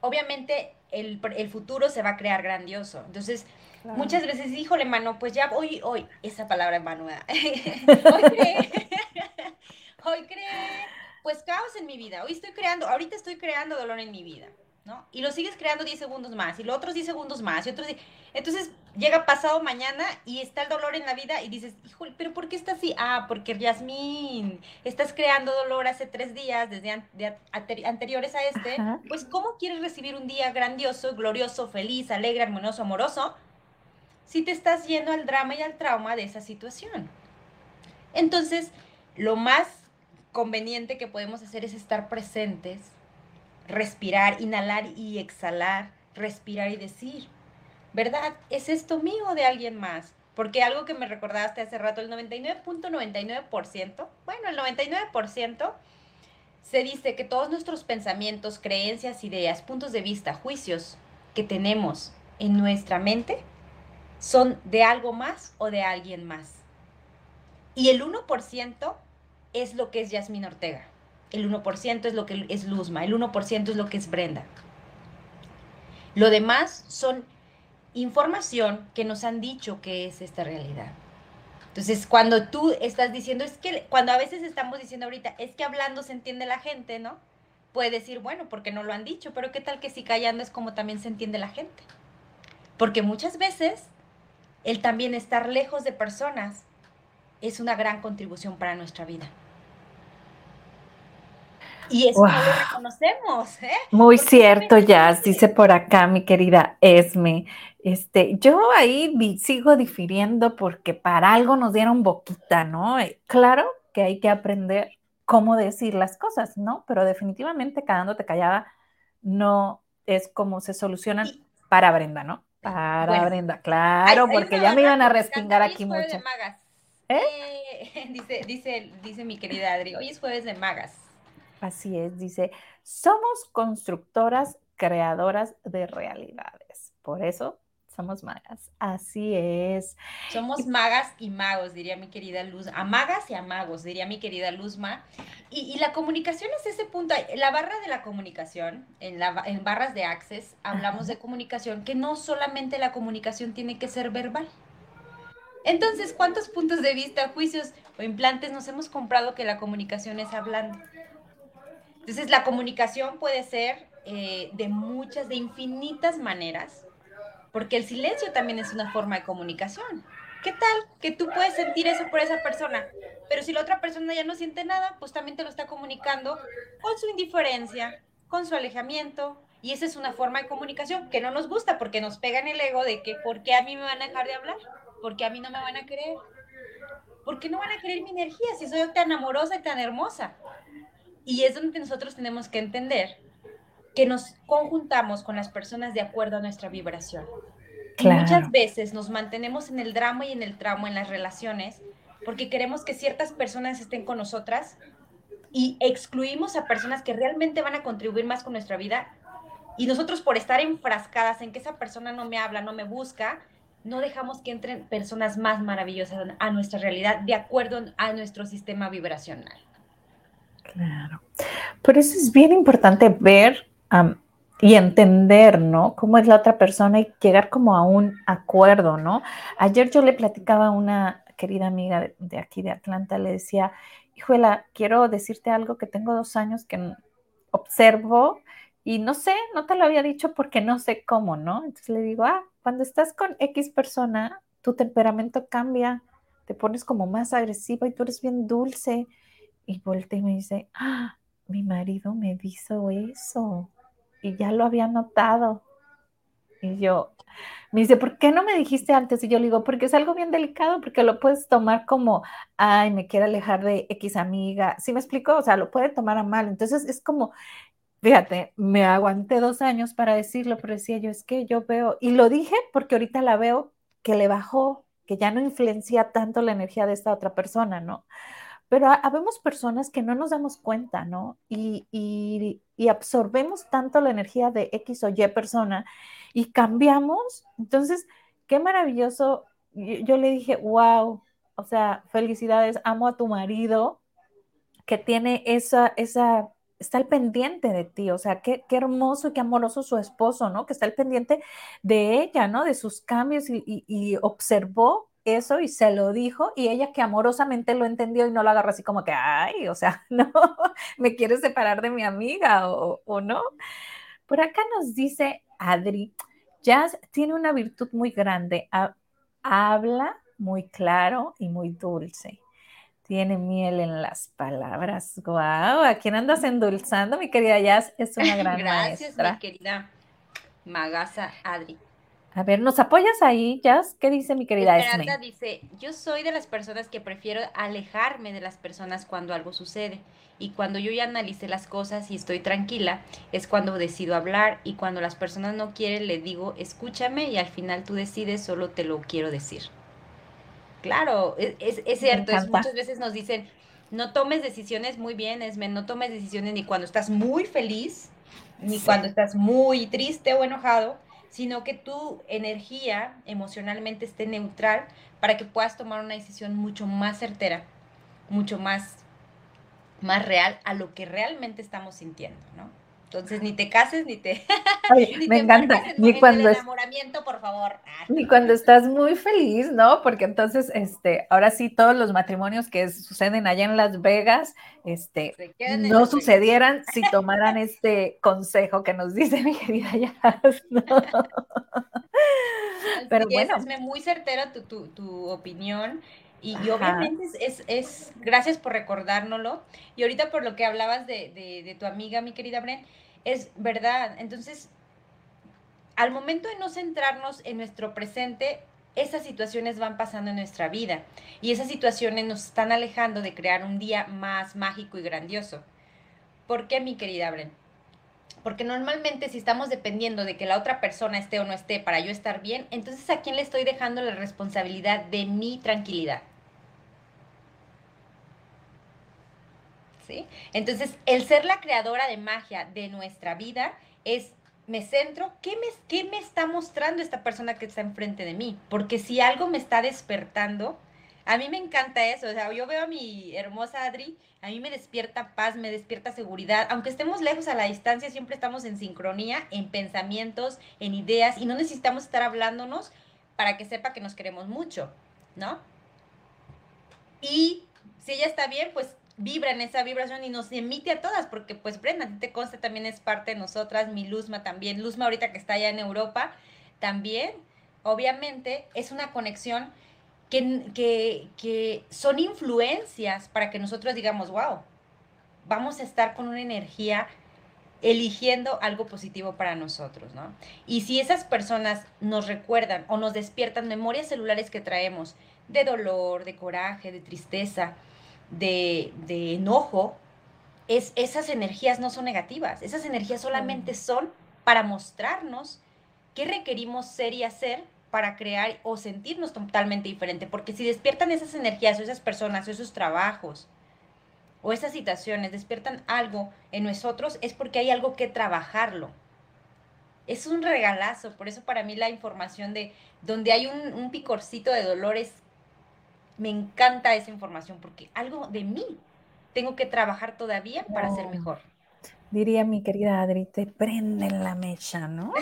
[0.00, 3.02] Obviamente el, el futuro se va a crear grandioso.
[3.06, 3.46] Entonces,
[3.84, 8.88] muchas veces, híjole, mano, pues ya hoy, hoy, esa palabra, hoy creé,
[10.10, 10.86] hoy creé,
[11.22, 14.48] pues caos en mi vida, hoy estoy creando, ahorita estoy creando dolor en mi vida.
[15.12, 17.86] Y lo sigues creando 10 segundos más, y los otros 10 segundos más, y otros
[18.32, 22.32] Entonces llega pasado mañana y está el dolor en la vida y dices, híjole, pero
[22.32, 22.94] ¿por qué está así?
[22.98, 27.02] Ah, porque Yasmín, estás creando dolor hace tres días, desde
[27.84, 33.36] anteriores a este, pues ¿cómo quieres recibir un día grandioso, glorioso, feliz, alegre, armonioso, amoroso,
[34.24, 37.10] si te estás yendo al drama y al trauma de esa situación?
[38.14, 38.70] Entonces,
[39.16, 39.68] lo más
[40.38, 42.78] conveniente que podemos hacer es estar presentes
[43.66, 47.26] respirar, inhalar y exhalar, respirar y decir,
[47.92, 48.36] ¿verdad?
[48.50, 50.12] ¿Es esto mío o de alguien más?
[50.36, 55.72] Porque algo que me recordaste hace rato, el 99.99%, bueno, el 99%
[56.62, 60.96] se dice que todos nuestros pensamientos, creencias, ideas, puntos de vista, juicios
[61.34, 63.40] que tenemos en nuestra mente
[64.20, 66.54] son de algo más o de alguien más.
[67.74, 68.94] Y el 1%
[69.62, 70.86] es lo que es Yasmín Ortega
[71.30, 74.44] el 1% es lo que es Luzma, el 1% es lo que es Brenda.
[76.14, 77.24] Lo demás son
[77.94, 80.92] información que nos han dicho que es esta realidad.
[81.68, 85.64] Entonces, cuando tú estás diciendo, es que cuando a veces estamos diciendo ahorita, es que
[85.64, 87.18] hablando se entiende la gente, ¿no?
[87.72, 90.50] Puede decir, bueno, porque no lo han dicho, pero ¿qué tal que si callando es
[90.50, 91.82] como también se entiende la gente?
[92.78, 93.84] Porque muchas veces
[94.64, 96.64] el también estar lejos de personas
[97.42, 99.28] es una gran contribución para nuestra vida.
[101.90, 103.62] Y eso no lo reconocemos.
[103.62, 103.70] ¿eh?
[103.90, 107.46] Muy cierto, Jazz, dice por acá mi querida Esme.
[107.80, 112.98] Este, yo ahí sigo difiriendo porque para algo nos dieron boquita, ¿no?
[112.98, 116.84] Eh, claro que hay que aprender cómo decir las cosas, ¿no?
[116.88, 118.66] Pero definitivamente quedándote callada
[119.22, 121.28] no es como se solucionan
[121.68, 122.44] para Brenda, ¿no?
[122.60, 126.16] Para Brenda, claro, porque ya me iban a respingar aquí mucho.
[127.08, 127.20] ¿Eh?
[127.94, 128.06] ¿Eh?
[128.10, 131.07] dice, dice, dice mi querida Adri, hoy es jueves de magas.
[131.60, 132.50] Así es, dice,
[132.82, 136.92] somos constructoras, creadoras de realidades.
[137.02, 137.58] Por eso
[137.98, 138.70] somos magas.
[138.78, 139.96] Así es.
[140.30, 142.68] Somos magas y magos, diría mi querida Luz.
[142.68, 145.04] A magas y a magos, diría mi querida Luzma.
[145.50, 147.16] Y, y la comunicación es ese punto.
[147.34, 151.96] La barra de la comunicación, en, la, en barras de Access, hablamos de comunicación, que
[151.96, 154.48] no solamente la comunicación tiene que ser verbal.
[155.64, 160.32] Entonces, ¿cuántos puntos de vista, juicios o implantes nos hemos comprado que la comunicación es
[160.32, 160.78] hablando?
[162.08, 166.86] Entonces, la comunicación puede ser eh, de muchas, de infinitas maneras,
[167.52, 170.02] porque el silencio también es una forma de comunicación.
[170.42, 172.86] ¿Qué tal que tú puedes sentir eso por esa persona?
[173.28, 176.38] Pero si la otra persona ya no siente nada, pues también te lo está comunicando
[176.80, 179.38] con su indiferencia, con su alejamiento.
[179.60, 182.48] Y esa es una forma de comunicación que no nos gusta porque nos pega en
[182.48, 184.56] el ego de que ¿por qué a mí me van a dejar de hablar?
[185.02, 186.16] ¿Por qué a mí no me van a querer?
[187.26, 190.32] ¿Por qué no van a querer mi energía si soy tan amorosa y tan hermosa?
[191.28, 193.18] Y es donde nosotros tenemos que entender
[193.94, 197.26] que nos conjuntamos con las personas de acuerdo a nuestra vibración.
[198.02, 201.82] muchas veces nos mantenemos en el drama y en el trauma en las relaciones
[202.24, 204.78] porque queremos que ciertas personas estén con nosotras
[205.52, 209.08] y excluimos a personas que realmente van a contribuir más con nuestra vida
[209.76, 213.40] y nosotros por estar enfrascadas en que esa persona no me habla, no me busca,
[213.84, 218.88] no dejamos que entren personas más maravillosas a nuestra realidad de acuerdo a nuestro sistema
[218.88, 219.58] vibracional.
[220.78, 221.20] Claro.
[221.82, 223.66] Por eso es bien importante ver
[224.60, 225.96] y entender, ¿no?
[225.96, 229.22] Cómo es la otra persona y llegar como a un acuerdo, ¿no?
[229.58, 233.72] Ayer yo le platicaba a una querida amiga de, aquí de Atlanta, le decía,
[234.14, 236.92] hijuela, quiero decirte algo que tengo dos años que
[237.50, 238.40] observo
[238.84, 241.64] y no sé, no te lo había dicho porque no sé cómo, ¿no?
[241.64, 246.04] Entonces le digo, ah, cuando estás con X persona, tu temperamento cambia,
[246.46, 249.08] te pones como más agresiva y tú eres bien dulce
[249.68, 253.70] y volteé y me dice, ah, mi marido me hizo eso.
[254.22, 255.62] Y ya lo había notado.
[256.62, 257.12] Y yo,
[257.70, 259.22] me dice, ¿por qué no me dijiste antes?
[259.22, 262.22] Y yo le digo, porque es algo bien delicado, porque lo puedes tomar como,
[262.56, 264.74] ay, me quiere alejar de X amiga.
[264.78, 265.36] ¿Sí me explico?
[265.36, 266.48] O sea, lo puede tomar a mal.
[266.48, 267.32] Entonces es como,
[268.02, 272.12] fíjate, me aguanté dos años para decirlo, pero decía yo, es que yo veo, y
[272.12, 276.52] lo dije porque ahorita la veo que le bajó, que ya no influencia tanto la
[276.52, 278.06] energía de esta otra persona, ¿no?
[278.68, 281.38] Pero habemos personas que no nos damos cuenta, ¿no?
[281.48, 285.84] Y, y, absorbemos tanto la energía de X o Y persona
[286.34, 287.44] y cambiamos.
[287.58, 288.06] Entonces,
[288.46, 289.46] qué maravilloso.
[289.72, 291.22] Yo, le dije, wow,
[291.54, 294.00] o sea, felicidades, amo a tu marido
[294.86, 299.32] que tiene esa, esa, está al pendiente de ti, o sea, qué, qué hermoso y
[299.32, 300.66] qué amoroso su esposo, ¿no?
[300.66, 301.42] Que está al pendiente
[301.82, 302.64] de ella, ¿no?
[302.64, 307.74] De sus cambios y, y observó eso y se lo dijo y ella que amorosamente
[307.74, 310.30] lo entendió y no lo agarró así como que, ay, o sea, no,
[310.96, 313.42] me quieres separar de mi amiga o, o no.
[314.26, 316.14] Por acá nos dice Adri,
[316.62, 318.68] Jazz tiene una virtud muy grande,
[319.42, 322.40] habla muy claro y muy dulce.
[323.02, 325.14] Tiene miel en las palabras.
[325.24, 327.94] Guau, ¿a quién andas endulzando, mi querida Jazz?
[327.96, 329.90] Es una gran Gracias, mi querida
[330.64, 331.78] Magasa Adri.
[332.38, 333.96] A ver, ¿nos apoyas ahí, Jazz?
[333.98, 338.40] ¿Qué dice mi querida Esperanza dice, yo soy de las personas que prefiero alejarme de
[338.40, 339.98] las personas cuando algo sucede.
[340.38, 343.00] Y cuando yo ya analicé las cosas y estoy tranquila,
[343.32, 344.60] es cuando decido hablar.
[344.62, 348.70] Y cuando las personas no quieren, le digo, escúchame y al final tú decides, solo
[348.70, 349.62] te lo quiero decir.
[350.80, 353.48] Claro, es, es, cierto, muchas veces nos dicen,
[353.90, 358.10] no tomes decisiones muy bien, Esme, no tomes decisiones ni cuando estás muy feliz,
[358.60, 364.86] ni cuando estás muy triste o enojado sino que tu energía emocionalmente esté neutral
[365.20, 367.64] para que puedas tomar una decisión mucho más certera,
[368.30, 368.96] mucho más,
[370.00, 372.77] más real a lo que realmente estamos sintiendo, ¿no?
[373.10, 374.44] Entonces, ni te cases, ni te...
[375.28, 375.82] me encanta.
[375.96, 377.76] Ni cuando enamoramiento, por favor.
[377.86, 378.04] Ah.
[378.10, 380.02] Ni cuando estás muy feliz, ¿no?
[380.02, 385.34] Porque entonces, este, ahora sí, todos los matrimonios que suceden allá en Las Vegas, este,
[385.78, 390.84] no sucedieran si tomaran este consejo que nos dice mi querida Yas, ¿no?
[393.08, 393.56] Pero bueno.
[393.56, 396.02] Es muy certera tu, tu, tu opinión.
[396.40, 399.62] Y, obviamente es, es, gracias por recordárnoslo.
[399.96, 401.32] Y ahorita por lo que hablabas de,
[401.64, 402.84] de, tu amiga, mi querida Bren,
[403.24, 404.14] es verdad.
[404.18, 404.68] Entonces,
[405.96, 408.60] al momento de no centrarnos en nuestro presente,
[408.94, 411.02] esas situaciones van pasando en nuestra vida.
[411.40, 415.62] Y esas situaciones nos están alejando de crear un día más mágico y grandioso.
[416.46, 417.50] ¿Por qué, mi querida Bren?
[418.42, 422.00] Porque normalmente si estamos dependiendo de que la otra persona esté o no esté para
[422.00, 426.22] yo estar bien, entonces ¿a quién le estoy dejando la responsabilidad de mi tranquilidad?
[430.52, 434.32] Entonces, el ser la creadora de magia de nuestra vida es,
[434.66, 438.58] me centro, ¿qué me, ¿qué me está mostrando esta persona que está enfrente de mí?
[438.68, 440.78] Porque si algo me está despertando,
[441.24, 444.60] a mí me encanta eso, o sea, yo veo a mi hermosa Adri, a mí
[444.60, 448.78] me despierta paz, me despierta seguridad, aunque estemos lejos a la distancia, siempre estamos en
[448.78, 452.92] sincronía, en pensamientos, en ideas, y no necesitamos estar hablándonos
[453.36, 454.90] para que sepa que nos queremos mucho,
[455.36, 455.58] ¿no?
[457.20, 457.64] Y
[458.04, 461.54] si ella está bien, pues vibra en esa vibración y nos emite a todas, porque
[461.54, 465.04] pues Brenda, a ti te consta también es parte de nosotras, mi Luzma también, Luzma
[465.04, 466.32] ahorita que está allá en Europa,
[466.78, 467.32] también,
[467.82, 469.72] obviamente, es una conexión
[470.30, 474.60] que, que, son influencias para que nosotros digamos, wow,
[475.46, 477.08] vamos a estar con una energía
[477.80, 480.32] eligiendo algo positivo para nosotros, ¿no?
[480.66, 485.14] Y si esas personas nos recuerdan o nos despiertan memorias celulares que traemos
[485.48, 487.74] de dolor, de coraje, de tristeza,
[488.30, 489.96] de, de enojo,
[490.68, 494.10] es, esas energías no son negativas, esas energías solamente son
[494.44, 495.60] para mostrarnos
[496.14, 501.34] qué requerimos ser y hacer para crear o sentirnos totalmente diferente, porque si despiertan esas
[501.34, 503.48] energías o esas personas o esos trabajos
[504.42, 508.90] o esas situaciones, despiertan algo en nosotros, es porque hay algo que trabajarlo.
[510.06, 514.62] Es un regalazo, por eso para mí la información de donde hay un, picorcito de
[514.62, 515.12] dolores,
[516.18, 518.64] me encanta esa información, porque algo de mí
[519.32, 521.38] tengo que trabajar todavía para ser mejor.
[522.10, 525.12] Diría mi querida Adri, te prenden la mecha, ¿no?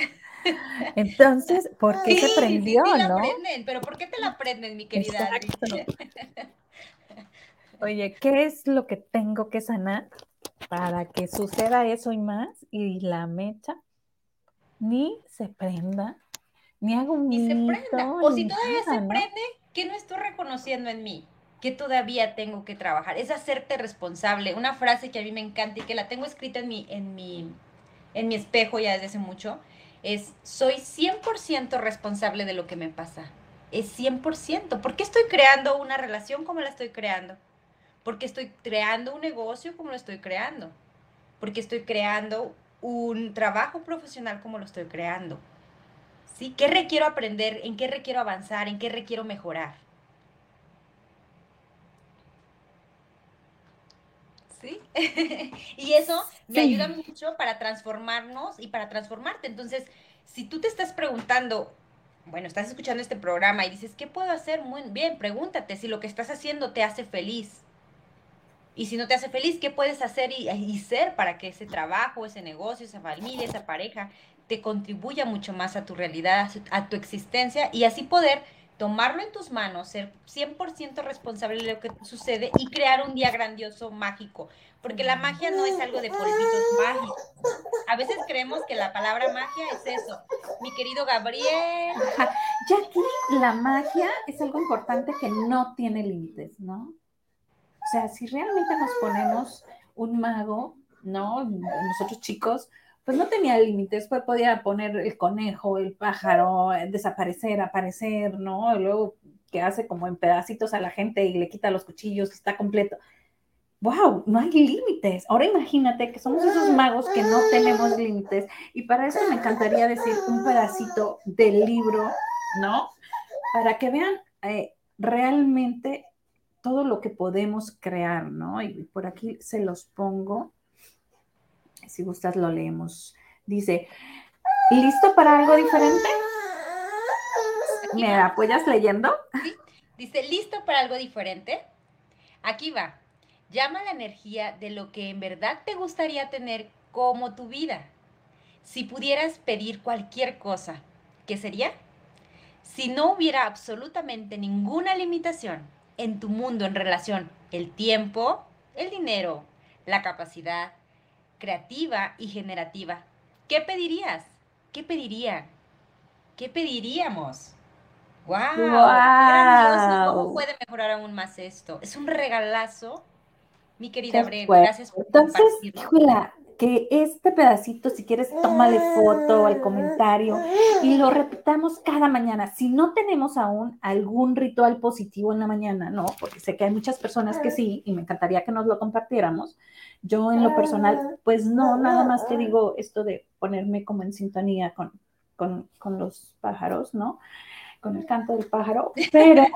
[0.95, 3.17] Entonces, ¿por qué se prendió, sí, no?
[3.17, 5.29] Prenden, pero ¿por qué te la prenden, mi querida?
[7.81, 10.09] Oye, ¿qué es lo que tengo que sanar
[10.69, 12.49] para que suceda eso y más?
[12.71, 13.77] Y la mecha
[14.79, 16.17] ni se prenda,
[16.81, 18.15] ni hago un Ni se prenda.
[18.23, 19.41] O si todavía se prende,
[19.77, 21.27] ¿qué no estoy reconociendo en mí?
[21.61, 23.19] ¿Qué todavía tengo que trabajar?
[23.19, 24.55] Es hacerte responsable.
[24.55, 27.15] Una frase que a mí me encanta y que la tengo escrita en mi, en
[27.15, 27.51] mi,
[28.15, 29.61] en mi espejo ya desde hace mucho,
[30.03, 33.27] es soy 100% responsable de lo que me pasa.
[33.71, 34.81] Es 100%.
[34.81, 37.37] ¿Por qué estoy creando una relación como la estoy creando?
[38.03, 40.71] Porque estoy creando un negocio como lo estoy creando.
[41.39, 45.39] Porque estoy creando un trabajo profesional como lo estoy creando.
[46.35, 46.55] ¿Sí?
[46.57, 47.61] ¿Qué requiero aprender?
[47.65, 48.69] ¿En qué requiero avanzar?
[48.69, 49.87] ¿En qué requiero mejorar?
[54.61, 54.81] ¿sí?
[55.77, 59.47] y eso me ayuda mucho para transformarnos y para transformarte.
[59.47, 59.85] Entonces,
[60.25, 61.73] si tú te estás preguntando,
[62.25, 64.63] bueno, estás escuchando este programa y dices, ¿qué puedo hacer?
[64.63, 67.66] Muy bien, pregúntate si lo que estás haciendo te hace feliz.
[68.77, 72.27] Y si no te hace feliz, ¿qué puedes hacer y, ser para que ese trabajo,
[72.27, 74.11] ese negocio, esa familia, esa pareja
[74.47, 78.43] te contribuya mucho más a tu realidad, a tu existencia y así poder
[78.77, 83.31] tomarlo en tus manos, ser 100% responsable de lo que sucede y crear un día
[83.31, 84.51] grandioso, mágico.
[84.83, 87.23] Porque la magia no es algo de polvitos mágicos.
[87.89, 90.21] A veces creemos que la palabra magia es eso.
[90.61, 91.95] Mi querido Gabriel.
[92.69, 93.01] Ya aquí
[93.41, 96.93] la magia es algo importante que no tiene límites, ¿no?
[97.97, 101.45] Sea, si realmente nos ponemos un mago, ¿no?
[101.45, 102.69] Nosotros chicos,
[103.05, 108.79] pues no tenía límites, pues podía poner el conejo, el pájaro, eh, desaparecer, aparecer, ¿no?
[108.79, 109.15] luego
[109.51, 112.99] que hace como en pedacitos a la gente y le quita los cuchillos, está completo.
[113.81, 114.25] ¡Wow!
[114.27, 115.25] No hay límites.
[115.31, 118.47] Ahora imagínate que somos esos magos que no tenemos límites.
[118.75, 122.11] Y para eso me encantaría decir un pedacito del libro,
[122.61, 122.91] ¿no?
[123.55, 126.05] Para que vean eh, realmente
[126.67, 128.61] todo lo que podemos crear, ¿no?
[128.61, 130.53] Y por aquí se los pongo.
[131.87, 133.15] Si gustas, lo leemos.
[133.47, 133.87] Dice,
[134.73, 136.09] ¿listo para algo diferente?
[137.95, 139.15] ¿Me apoyas leyendo?
[139.45, 139.55] Sí.
[139.97, 141.63] Dice, ¿listo para algo diferente?
[142.43, 142.99] Aquí va.
[143.49, 147.87] Llama la energía de lo que en verdad te gustaría tener como tu vida.
[148.65, 150.83] Si pudieras pedir cualquier cosa,
[151.29, 151.71] ¿qué sería?
[152.65, 158.45] Si no hubiera absolutamente ninguna limitación, en tu mundo en relación el tiempo,
[158.75, 159.45] el dinero,
[159.87, 160.73] la capacidad
[161.39, 163.05] creativa y generativa.
[163.49, 164.25] ¿Qué pedirías?
[164.73, 165.47] ¿Qué pedirían?
[166.37, 167.53] ¿Qué pediríamos?
[168.27, 168.37] ¡Wow!
[168.57, 170.15] wow.
[170.15, 171.79] ¿Cómo puede mejorar aún más esto?
[171.81, 173.03] Es un regalazo,
[173.79, 174.47] mi querida Bre.
[174.47, 180.39] Gracias por Entonces, híjola, que este pedacito, si quieres, tómale foto al comentario
[180.83, 182.55] y lo repitamos cada mañana.
[182.55, 186.71] Si no tenemos aún algún ritual positivo en la mañana, no, porque sé que hay
[186.71, 189.59] muchas personas que sí, y me encantaría que nos lo compartiéramos.
[190.03, 194.13] Yo en lo personal, pues no, nada más te digo esto de ponerme como en
[194.13, 194.93] sintonía con,
[195.37, 197.19] con, los pájaros, ¿no?
[197.81, 199.45] Con el canto del pájaro, pero...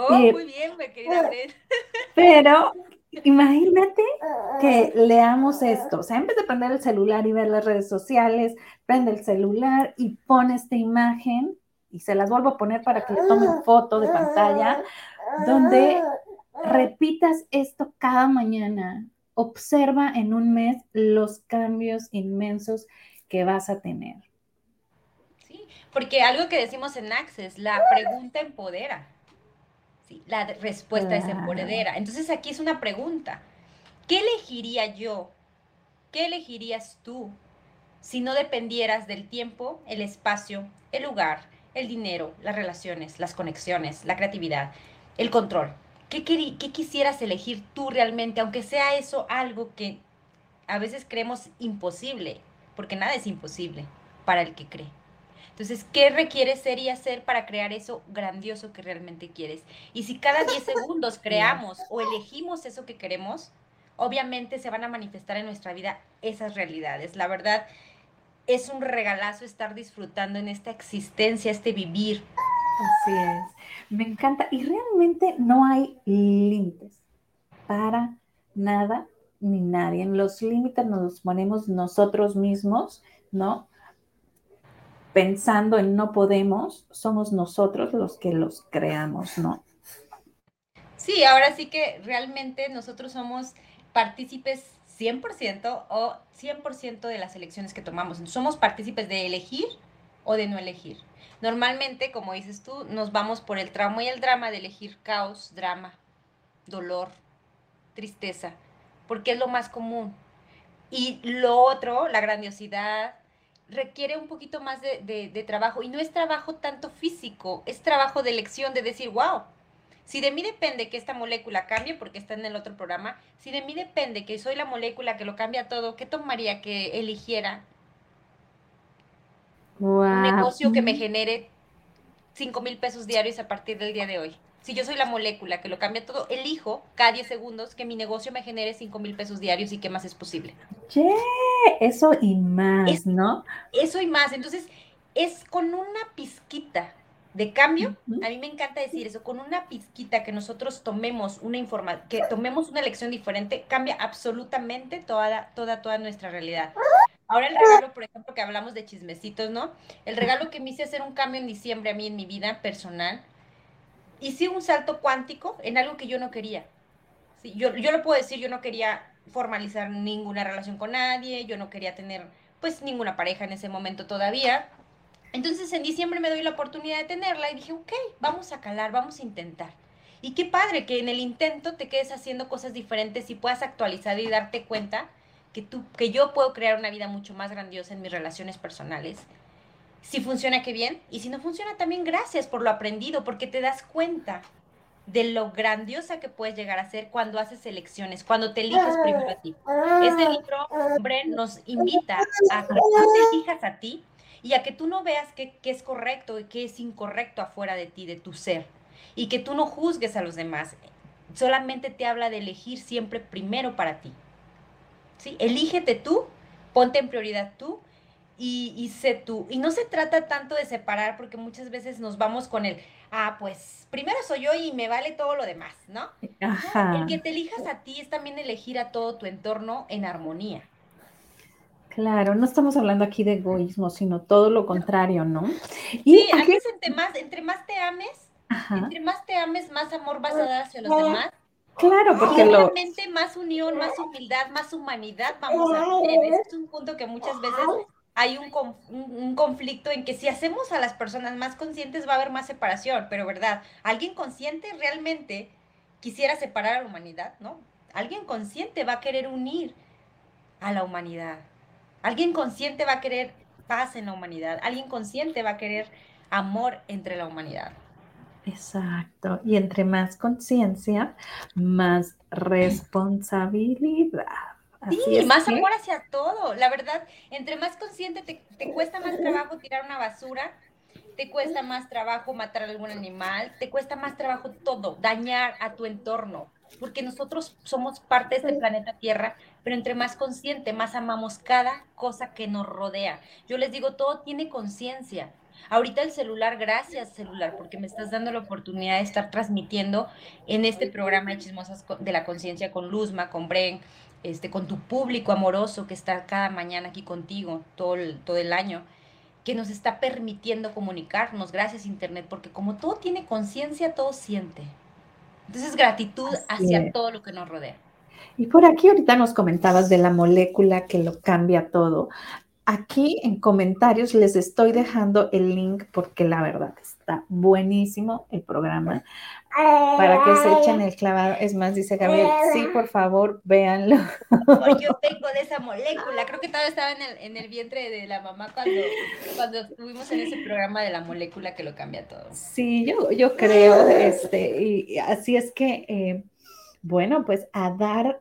[0.00, 1.28] Oh, eh, muy bien, mi querida
[2.14, 2.72] Pero
[3.10, 4.02] Imagínate
[4.60, 7.88] que leamos esto, o sea, en vez de prender el celular y ver las redes
[7.88, 8.54] sociales,
[8.84, 11.58] prende el celular y pone esta imagen
[11.90, 14.82] y se las vuelvo a poner para que le tomen foto de pantalla,
[15.46, 16.02] donde
[16.64, 19.06] repitas esto cada mañana.
[19.32, 22.86] Observa en un mes los cambios inmensos
[23.28, 24.16] que vas a tener.
[25.46, 29.06] Sí, porque algo que decimos en Access, la pregunta empodera
[30.26, 31.96] la respuesta es empoderera.
[31.96, 33.42] Entonces aquí es una pregunta.
[34.06, 35.30] ¿Qué elegiría yo?
[36.12, 37.30] ¿Qué elegirías tú
[38.00, 41.42] si no dependieras del tiempo, el espacio, el lugar,
[41.74, 44.72] el dinero, las relaciones, las conexiones, la creatividad,
[45.18, 45.74] el control?
[46.08, 49.98] ¿Qué, qué quisieras elegir tú realmente, aunque sea eso algo que
[50.66, 52.40] a veces creemos imposible?
[52.76, 53.84] Porque nada es imposible
[54.24, 54.97] para el que cree.
[55.58, 59.64] Entonces, ¿qué requiere ser y hacer para crear eso grandioso que realmente quieres?
[59.92, 63.50] Y si cada 10 segundos creamos o elegimos eso que queremos,
[63.96, 67.16] obviamente se van a manifestar en nuestra vida esas realidades.
[67.16, 67.66] La verdad,
[68.46, 72.22] es un regalazo estar disfrutando en esta existencia, este vivir.
[73.02, 73.90] Así es.
[73.90, 74.46] Me encanta.
[74.52, 77.02] Y realmente no hay límites
[77.66, 78.16] para
[78.54, 79.08] nada
[79.40, 80.04] ni nadie.
[80.04, 83.02] En los límites nos ponemos nosotros mismos,
[83.32, 83.67] ¿no?
[85.12, 89.64] Pensando en no podemos, somos nosotros los que los creamos, ¿no?
[90.96, 93.54] Sí, ahora sí que realmente nosotros somos
[93.92, 94.64] partícipes
[94.98, 98.18] 100% o 100% de las elecciones que tomamos.
[98.26, 99.66] Somos partícipes de elegir
[100.24, 100.98] o de no elegir.
[101.40, 105.54] Normalmente, como dices tú, nos vamos por el trauma y el drama de elegir caos,
[105.54, 105.94] drama,
[106.66, 107.08] dolor,
[107.94, 108.54] tristeza,
[109.06, 110.14] porque es lo más común.
[110.90, 113.14] Y lo otro, la grandiosidad,
[113.68, 118.30] requiere un poquito más de, trabajo y no es trabajo tanto físico, es trabajo de
[118.30, 119.42] elección, de decir, wow,
[120.04, 123.50] si de mí depende que esta molécula cambie, porque está en el otro programa, si
[123.50, 127.64] de mí depende que soy la molécula que lo cambia todo, ¿qué tomaría que eligiera
[129.78, 131.50] un negocio que me genere
[132.32, 134.36] 5 mil pesos diarios a partir del día de hoy?
[134.62, 137.96] Si yo soy la molécula que lo cambia todo, elijo cada 10 segundos que mi
[137.96, 140.54] negocio me genere 5 mil pesos diarios y qué más es posible.
[140.92, 141.14] Yeah,
[141.80, 143.44] eso y más, ¿no?
[143.72, 144.32] Eso y más.
[144.32, 144.66] Entonces,
[145.14, 146.92] es con una pizquita
[147.34, 151.56] de cambio, a mí me encanta decir eso, con una pizquita que nosotros tomemos una
[151.56, 156.72] informa que tomemos una elección diferente, cambia absolutamente toda, toda, toda nuestra realidad.
[157.28, 159.70] Ahora el regalo, por ejemplo, que hablamos de chismecitos, ¿no?
[160.04, 162.60] El regalo que me hice hacer un cambio en diciembre a mí en mi vida
[162.60, 163.22] personal,
[164.20, 166.66] hice un salto cuántico en algo que yo no quería.
[167.42, 169.02] Yo, yo lo puedo decir, yo no quería
[169.32, 172.26] formalizar ninguna relación con nadie, yo no quería tener
[172.60, 174.68] pues ninguna pareja en ese momento todavía.
[175.32, 178.92] Entonces en diciembre me doy la oportunidad de tenerla y dije, ok, vamos a calar,
[178.92, 179.70] vamos a intentar.
[180.20, 184.18] Y qué padre que en el intento te quedes haciendo cosas diferentes y puedas actualizar
[184.18, 185.08] y darte cuenta
[185.52, 189.18] que, tú, que yo puedo crear una vida mucho más grandiosa en mis relaciones personales.
[190.02, 191.00] Si funciona, qué bien.
[191.10, 194.42] Y si no funciona, también gracias por lo aprendido, porque te das cuenta
[195.06, 199.30] de lo grandiosa que puedes llegar a ser cuando haces elecciones, cuando te eliges primero
[199.30, 199.54] a ti.
[200.02, 202.18] Este libro, hombre, nos invita
[202.50, 204.04] a que tú te elijas a ti
[204.42, 207.86] y a que tú no veas qué es correcto y qué es incorrecto afuera de
[207.86, 208.66] ti, de tu ser
[209.14, 210.76] y que tú no juzgues a los demás.
[211.34, 214.12] Solamente te habla de elegir siempre primero para ti.
[215.16, 215.36] ¿Sí?
[215.40, 216.26] Elígete tú,
[216.72, 217.80] ponte en prioridad tú
[218.38, 219.46] y, y sé tú.
[219.50, 222.80] Y no se trata tanto de separar porque muchas veces nos vamos con el,
[223.10, 226.08] ah, pues primero soy yo y me vale todo lo demás, ¿no?
[226.20, 230.62] El que te elijas a ti es también elegir a todo tu entorno en armonía.
[231.88, 235.50] Claro, no estamos hablando aquí de egoísmo, sino todo lo contrario, ¿no?
[235.92, 236.56] Y sí, aquí...
[236.72, 238.30] entre más, entre más te ames,
[238.70, 241.30] entre más te ames, más amor vas a dar hacia los demás.
[241.76, 246.34] Claro, porque obviamente más unión, más humildad, más humanidad vamos a tener.
[246.34, 247.66] Ese es un punto que muchas veces
[248.20, 248.50] hay un,
[248.90, 252.48] un, conflicto en que si hacemos a las personas más conscientes va a haber más
[252.48, 255.50] separación, pero verdad, alguien consciente realmente
[256.00, 257.60] quisiera separar a la humanidad, ¿no?
[257.92, 259.72] Alguien consciente va a querer unir
[260.58, 261.38] a la humanidad.
[262.02, 263.30] Alguien consciente va a querer
[263.68, 264.58] paz en la humanidad.
[264.64, 265.86] Alguien consciente va a querer
[266.28, 267.70] amor entre la humanidad.
[268.46, 269.40] Exacto.
[269.44, 271.14] Y entre más conciencia,
[271.54, 274.57] más responsabilidad.
[274.90, 276.54] Sí, más amor hacia todo.
[276.54, 280.52] La verdad, entre más consciente te, te, cuesta más trabajo tirar una basura,
[281.16, 285.74] te cuesta más trabajo matar a algún animal, te cuesta más trabajo todo, dañar a
[285.74, 290.94] tu entorno, porque nosotros somos parte de este planeta Tierra, pero entre más consciente, más
[290.94, 293.20] amamos cada cosa que nos rodea.
[293.48, 295.32] Yo les digo, todo tiene conciencia.
[295.70, 300.08] Ahorita el celular, gracias celular, porque me estás dando la oportunidad de estar transmitiendo
[300.46, 303.80] en este programa de Chismosas de la Conciencia con Luzma, con Bren,
[304.22, 308.52] este, con tu público amoroso que está cada mañana aquí contigo todo el, todo el
[308.52, 308.82] año,
[309.44, 314.62] que nos está permitiendo comunicarnos, gracias Internet, porque como todo tiene conciencia, todo siente.
[315.46, 317.76] Entonces, gratitud hacia todo lo que nos rodea.
[318.36, 322.10] Y por aquí ahorita nos comentabas de la molécula que lo cambia todo.
[322.66, 326.74] Aquí en comentarios les estoy dejando el link porque la verdad
[327.08, 329.02] está buenísimo el programa
[329.50, 331.36] para que se echen el clavado.
[331.40, 333.96] Es más, dice Gabriel, sí, por favor, véanlo.
[334.78, 336.26] yo tengo de esa molécula.
[336.26, 338.80] Creo que todavía estaba en el, vientre de la mamá cuando,
[339.36, 342.26] cuando estuvimos en ese programa de la molécula que lo cambia todo.
[342.32, 346.24] Sí, yo, yo creo, este, y así es que, eh,
[346.82, 348.20] bueno, pues a dar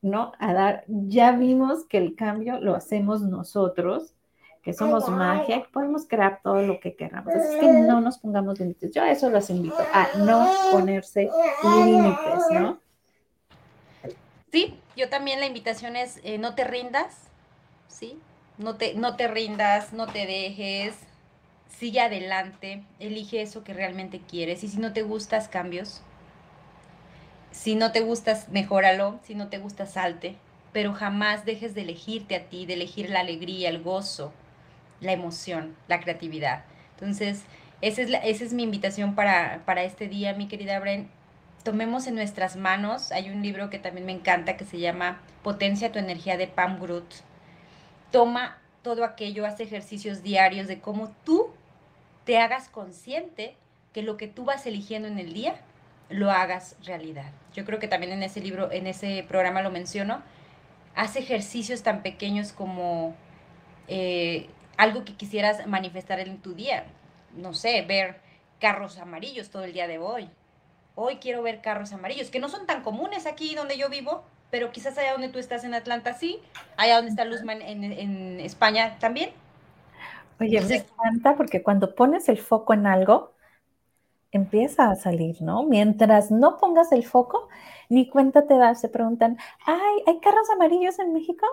[0.00, 0.32] ¿no?
[0.38, 4.14] A dar, ya vimos que el cambio lo hacemos nosotros,
[4.68, 7.34] que somos magia, que podemos crear todo lo que queramos.
[7.34, 8.92] Así es que no nos pongamos límites.
[8.92, 11.30] Yo a eso los invito, a no ponerse
[11.62, 12.78] límites, ¿no?
[14.52, 17.16] Sí, yo también la invitación es eh, no te rindas,
[17.88, 18.18] ¿sí?
[18.58, 20.94] No te, no te rindas, no te dejes,
[21.78, 26.02] sigue adelante, elige eso que realmente quieres y si no te gustas, cambios,
[27.52, 29.18] si no te gustas, mejóralo.
[29.22, 30.36] Si no te gusta, salte.
[30.74, 34.34] Pero jamás dejes de elegirte a ti, de elegir la alegría, el gozo,
[35.00, 36.64] la emoción, la creatividad.
[36.94, 37.44] Entonces,
[37.80, 41.08] esa es, esa es mi invitación para, para este día, mi querida Bren.
[41.62, 45.92] Tomemos en nuestras manos, hay un libro que también me encanta que se llama Potencia
[45.92, 47.14] tu energía de Pam Groot.
[48.10, 51.50] Toma todo aquello, haz ejercicios diarios de cómo tú
[52.24, 53.56] te hagas consciente
[53.92, 55.56] que lo que tú vas eligiendo en el día
[56.08, 57.30] lo hagas realidad.
[57.54, 60.22] Yo creo que también en ese libro, en ese programa lo menciono,
[60.94, 63.14] hace ejercicios tan pequeños como
[63.88, 64.48] eh,
[64.78, 66.86] algo que quisieras manifestar en tu día.
[67.36, 68.20] No sé, ver
[68.58, 70.30] carros amarillos todo el día de hoy.
[70.94, 74.72] Hoy quiero ver carros amarillos, que no son tan comunes aquí donde yo vivo, pero
[74.72, 76.40] quizás allá donde tú estás en Atlanta sí,
[76.76, 79.30] allá donde está Luzman en, en España también.
[80.40, 83.32] Oye, me encanta porque cuando pones el foco en algo,
[84.30, 85.64] empieza a salir, ¿no?
[85.64, 87.48] Mientras no pongas el foco,
[87.88, 91.46] ni cuenta te das, se preguntan, ay, ¿hay carros amarillos en México?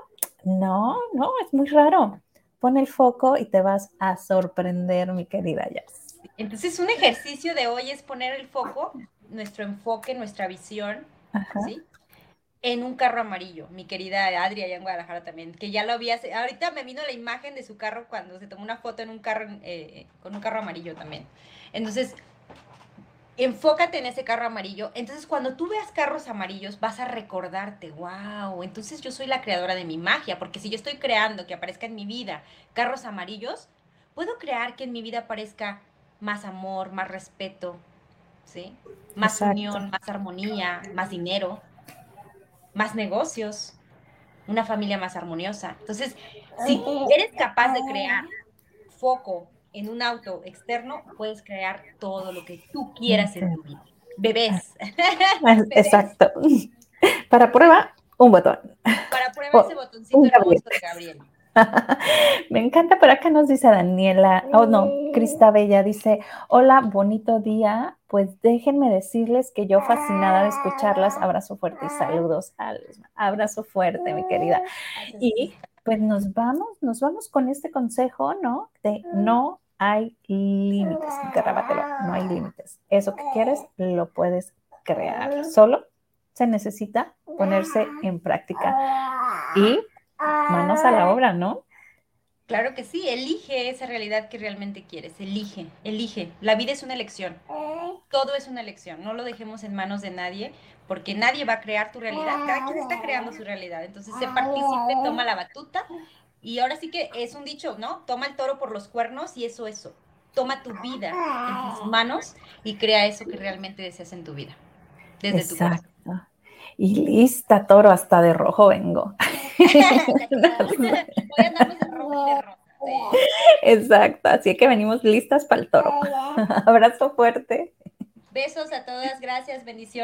[0.43, 2.21] No, no, es muy raro.
[2.65, 6.19] Pon el foco y te vas a sorprender, mi querida Jess.
[6.35, 8.91] Entonces, un ejercicio de hoy es poner el foco,
[9.29, 11.05] nuestro enfoque, nuestra visión,
[11.63, 11.83] ¿sí?
[12.63, 16.19] en un carro amarillo, mi querida Adri allá en Guadalajara también, que ya lo había,
[16.35, 19.19] ahorita me vino la imagen de su carro cuando se tomó una foto en un
[19.19, 21.27] carro, eh, con un carro amarillo también.
[21.71, 22.15] Entonces,
[23.37, 24.91] enfócate en ese carro amarillo.
[24.93, 29.75] Entonces, cuando tú veas carros amarillos, vas a recordarte, wow, entonces yo soy la creadora
[29.75, 33.67] de mi magia, porque si yo estoy creando que aparezca en mi vida carros amarillos,
[34.13, 35.81] puedo crear que en mi vida aparezca
[36.21, 37.75] más amor, más respeto,
[38.45, 38.73] ¿sí?
[39.15, 41.61] Más unión, más armonía, más dinero,
[42.73, 43.73] más negocios,
[44.47, 45.75] una familia más armoniosa.
[45.79, 46.15] Entonces,
[46.65, 46.81] si
[47.13, 48.23] eres capaz de crear
[48.97, 53.83] foco en un auto externo puedes crear todo lo que tú quieras en tu vida.
[54.17, 54.73] Bebés.
[55.71, 56.31] Exacto.
[57.29, 58.59] Para prueba, un botón.
[58.83, 61.19] Para prueba ese botoncito hermoso de Gabriel.
[62.49, 66.19] Me encanta, por acá nos dice Daniela, oh no, Crista Bella dice,
[66.49, 72.53] hola, bonito día, pues déjenme decirles que yo fascinada de escucharlas, abrazo fuerte y saludos,
[73.15, 74.61] abrazo fuerte, mi querida.
[75.19, 75.53] Y
[75.83, 78.69] pues nos vamos, nos vamos con este consejo, ¿no?
[78.83, 82.79] De no hay límites, grábatelo, no hay límites.
[82.89, 84.53] Eso que quieres lo puedes
[84.83, 85.45] crear.
[85.45, 85.85] Solo
[86.33, 88.75] se necesita ponerse en práctica
[89.55, 89.79] y
[90.19, 91.65] manos a la obra, ¿no?
[92.47, 96.31] Claro que sí, elige esa realidad que realmente quieres, elige, elige.
[96.41, 97.35] La vida es una elección,
[98.11, 100.53] todo es una elección, no lo dejemos en manos de nadie,
[100.87, 103.83] porque nadie va a crear tu realidad, cada quien está creando su realidad.
[103.83, 105.87] Entonces, se participe, toma la batuta
[106.45, 108.03] y ahora sí que es un dicho, ¿no?
[108.05, 109.95] Toma el toro por los cuernos y eso, eso.
[110.35, 114.55] Toma tu vida en tus manos y crea eso que realmente deseas en tu vida.
[115.19, 115.89] Desde tu corazón.
[116.77, 119.15] Y lista, toro, hasta de rojo vengo.
[119.57, 122.57] Voy a de rojo y de rojo.
[123.63, 125.91] Exacto, así que venimos listas para el toro.
[126.67, 127.73] Abrazo fuerte.
[128.31, 130.03] Besos a todas, gracias, bendiciones.